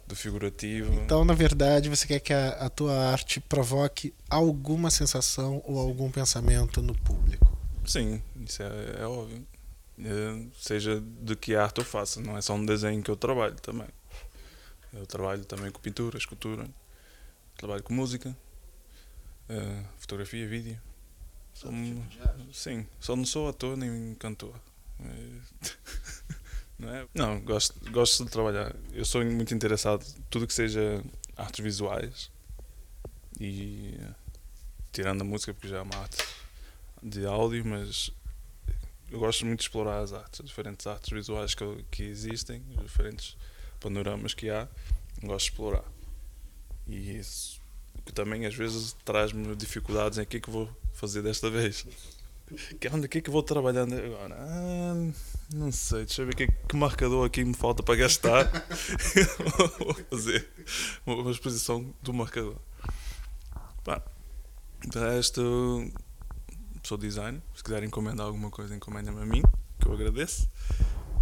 do 0.06 0.16
figurativo. 0.16 0.94
Então, 0.94 1.24
na 1.24 1.34
verdade, 1.34 1.90
você 1.90 2.06
quer 2.06 2.20
que 2.20 2.34
a, 2.34 2.50
a 2.50 2.70
tua 2.70 2.94
arte 3.12 3.40
provoque 3.40 4.14
alguma 4.30 4.92
sensação 4.92 5.62
ou 5.66 5.80
algum 5.80 6.12
pensamento 6.12 6.82
no 6.82 6.94
público? 6.94 7.58
Sim, 7.86 8.22
isso 8.46 8.62
é, 8.64 9.02
é 9.02 9.06
óbvio. 9.06 9.46
É, 10.00 10.46
seja 10.60 11.02
de 11.02 11.36
que 11.36 11.56
arte 11.56 11.80
eu 11.80 11.86
faça, 11.86 12.20
não 12.20 12.38
é 12.38 12.42
só 12.42 12.54
um 12.54 12.66
desenho 12.66 13.02
que 13.02 13.12
eu 13.12 13.16
trabalho 13.16 13.56
também. 13.56 13.88
Eu 14.92 15.06
trabalho 15.06 15.46
também 15.46 15.72
com 15.72 15.80
pintura, 15.80 16.18
escultura, 16.18 16.68
trabalho 17.58 17.82
com 17.82 17.94
música, 17.94 18.36
uh, 19.50 19.86
fotografia, 19.98 20.48
vídeo. 20.48 20.80
Sou, 21.54 21.72
tipo 21.72 22.54
sim, 22.54 22.88
só 23.00 23.16
não 23.16 23.26
sou 23.26 23.48
ator 23.48 23.78
nem 23.78 24.16
cantor. 24.16 24.60
Não, 26.80 26.90
é? 26.94 27.08
não 27.14 27.40
gosto, 27.40 27.80
gosto 27.92 28.26
de 28.26 28.32
trabalhar. 28.32 28.76
Eu 28.92 29.06
sou 29.06 29.24
muito 29.24 29.54
interessado 29.54 30.04
em 30.04 30.22
tudo 30.30 30.48
que 30.48 30.54
seja 30.54 31.04
artes 31.38 31.64
visuais 31.64 32.32
e 33.40 33.98
tirando 34.92 35.22
a 35.22 35.24
música 35.24 35.54
porque 35.54 35.68
já 35.68 35.78
é 35.78 35.82
uma 35.82 35.96
arte 35.96 36.26
de 37.02 37.26
áudio, 37.26 37.64
mas 37.66 38.12
eu 39.10 39.20
gosto 39.20 39.46
muito 39.46 39.60
de 39.60 39.66
explorar 39.66 40.00
as 40.00 40.14
artes, 40.14 40.42
as 40.42 40.48
diferentes 40.48 40.88
artes 40.88 41.10
visuais 41.12 41.54
que, 41.54 41.86
que 41.92 42.04
existem, 42.04 42.64
os 42.76 42.84
diferentes 42.84 43.38
panoramas 43.80 44.34
que 44.34 44.50
há, 44.50 44.68
gosto 45.22 45.46
de 45.46 45.52
explorar. 45.52 45.86
E 46.88 47.18
isso 47.18 47.62
que 48.06 48.12
também 48.12 48.46
às 48.46 48.56
vezes 48.56 48.96
traz-me 49.06 49.56
dificuldades 49.56 50.18
em 50.18 50.26
que 50.26 50.38
é 50.38 50.40
que 50.40 50.50
vou 50.50 50.70
fazer 50.94 51.22
desta 51.22 51.50
vez. 51.50 51.86
Que 52.80 52.88
onde 52.90 53.06
é 53.06 53.22
que 53.22 53.30
vou 53.30 53.42
trabalhando 53.42 53.96
agora? 53.96 54.36
Ah, 54.38 55.12
não 55.54 55.72
sei, 55.72 56.06
deixa 56.06 56.22
eu 56.22 56.26
ver 56.28 56.36
que, 56.36 56.48
que 56.48 56.76
marcador 56.76 57.26
aqui 57.26 57.44
me 57.44 57.54
falta 57.54 57.82
para 57.82 57.96
gastar. 57.96 58.52
vou 59.80 59.96
fazer 60.10 60.48
uma 61.06 61.32
exposição 61.32 61.94
do 62.02 62.14
marcador. 62.14 62.58
Pá, 63.84 64.04
de 64.86 65.00
resto, 65.00 65.92
sou 66.84 66.98
designer. 66.98 67.42
Se 67.56 67.64
quiserem 67.64 67.88
encomendar 67.88 68.26
alguma 68.26 68.52
coisa, 68.52 68.76
encomendem-me 68.76 69.22
a 69.22 69.26
mim, 69.26 69.42
que 69.80 69.88
eu 69.88 69.94
agradeço. 69.94 70.50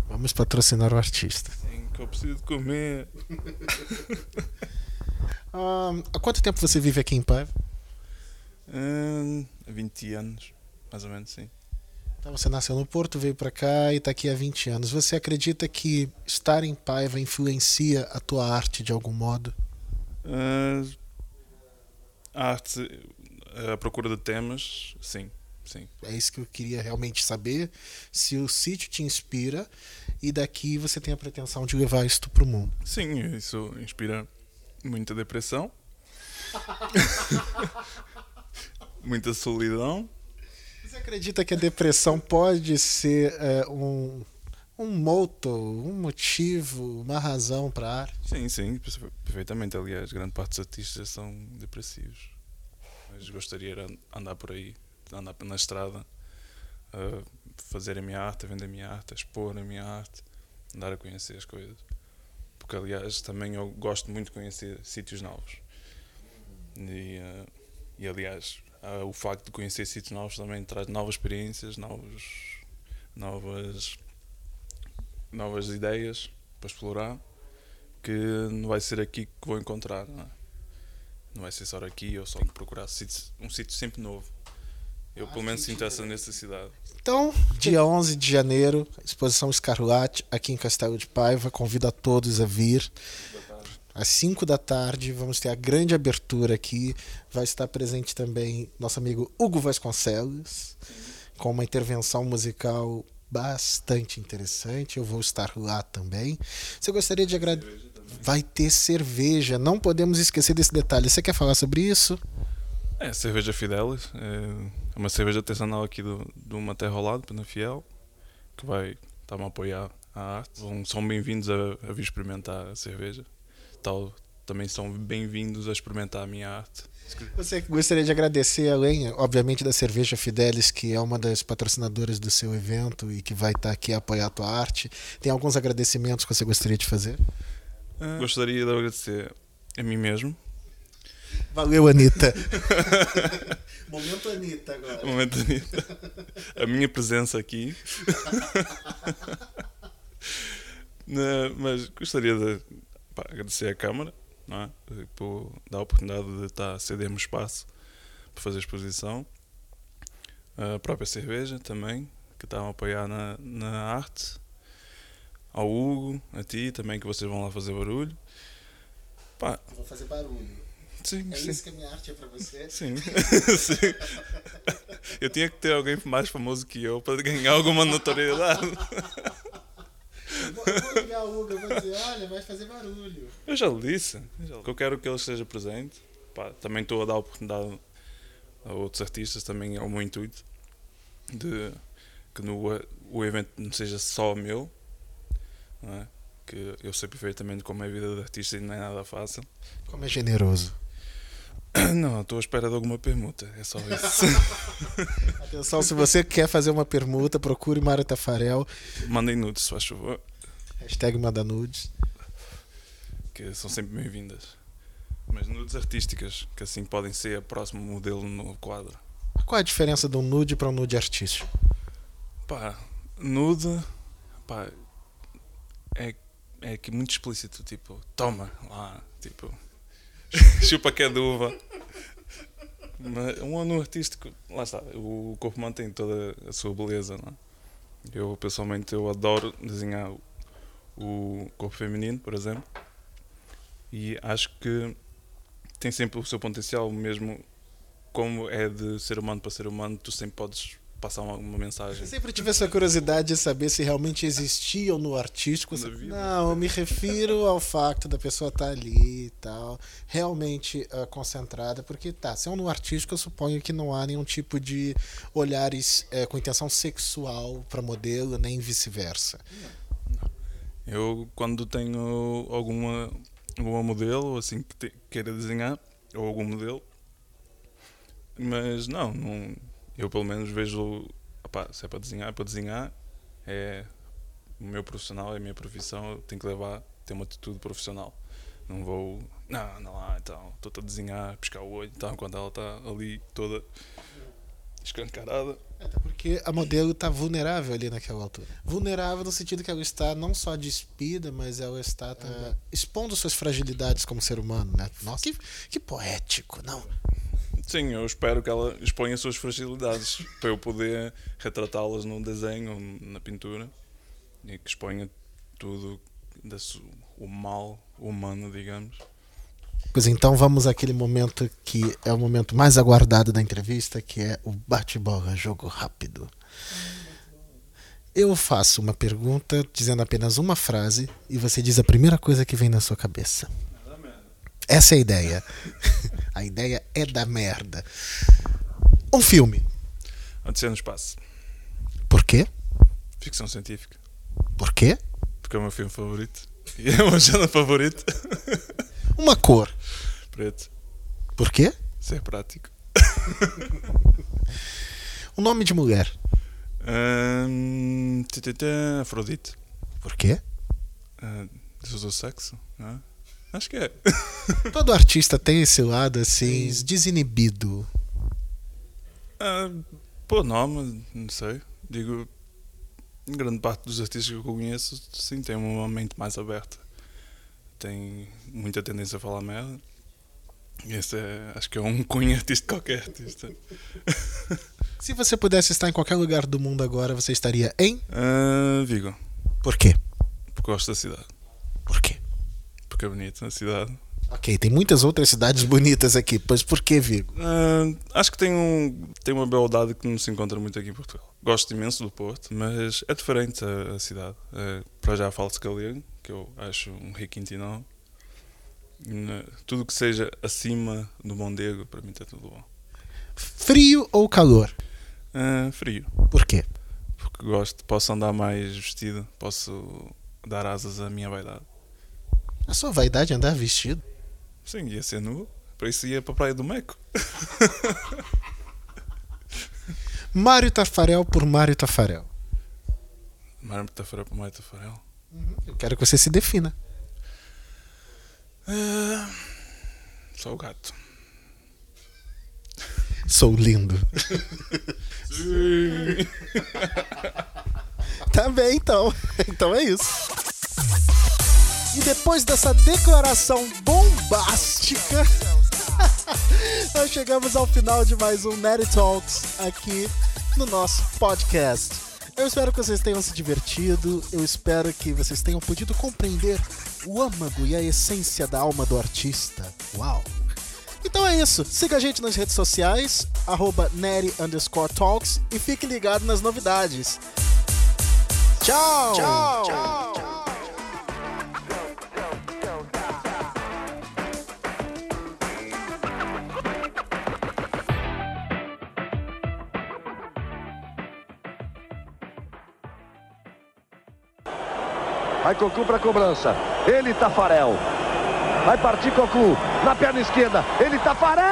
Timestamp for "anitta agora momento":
144.29-145.39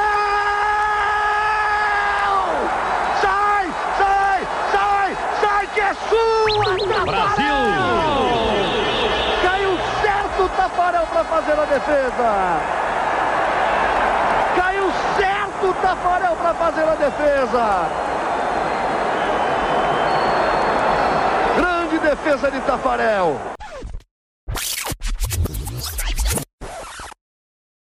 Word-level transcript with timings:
Sai, 3.21 3.67
sai, 3.97 4.47
sai, 4.71 5.17
sai 5.41 5.67
que 5.73 5.81
é 5.81 5.93
sua, 5.93 7.03
Brasil! 7.03 7.43
Caiu 9.43 9.77
certo 10.01 10.43
o 10.43 10.49
Tafarel 10.49 11.05
para 11.07 11.23
fazer 11.25 11.59
a 11.59 11.65
defesa. 11.65 12.57
Caiu 14.55 14.91
certo 15.17 15.67
o 15.67 15.73
Tafarel 15.73 16.35
para 16.37 16.53
fazer 16.53 16.83
a 16.83 16.95
defesa. 16.95 17.85
Grande 21.57 21.99
defesa 21.99 22.49
de 22.49 22.61
Tafarel. 22.61 23.59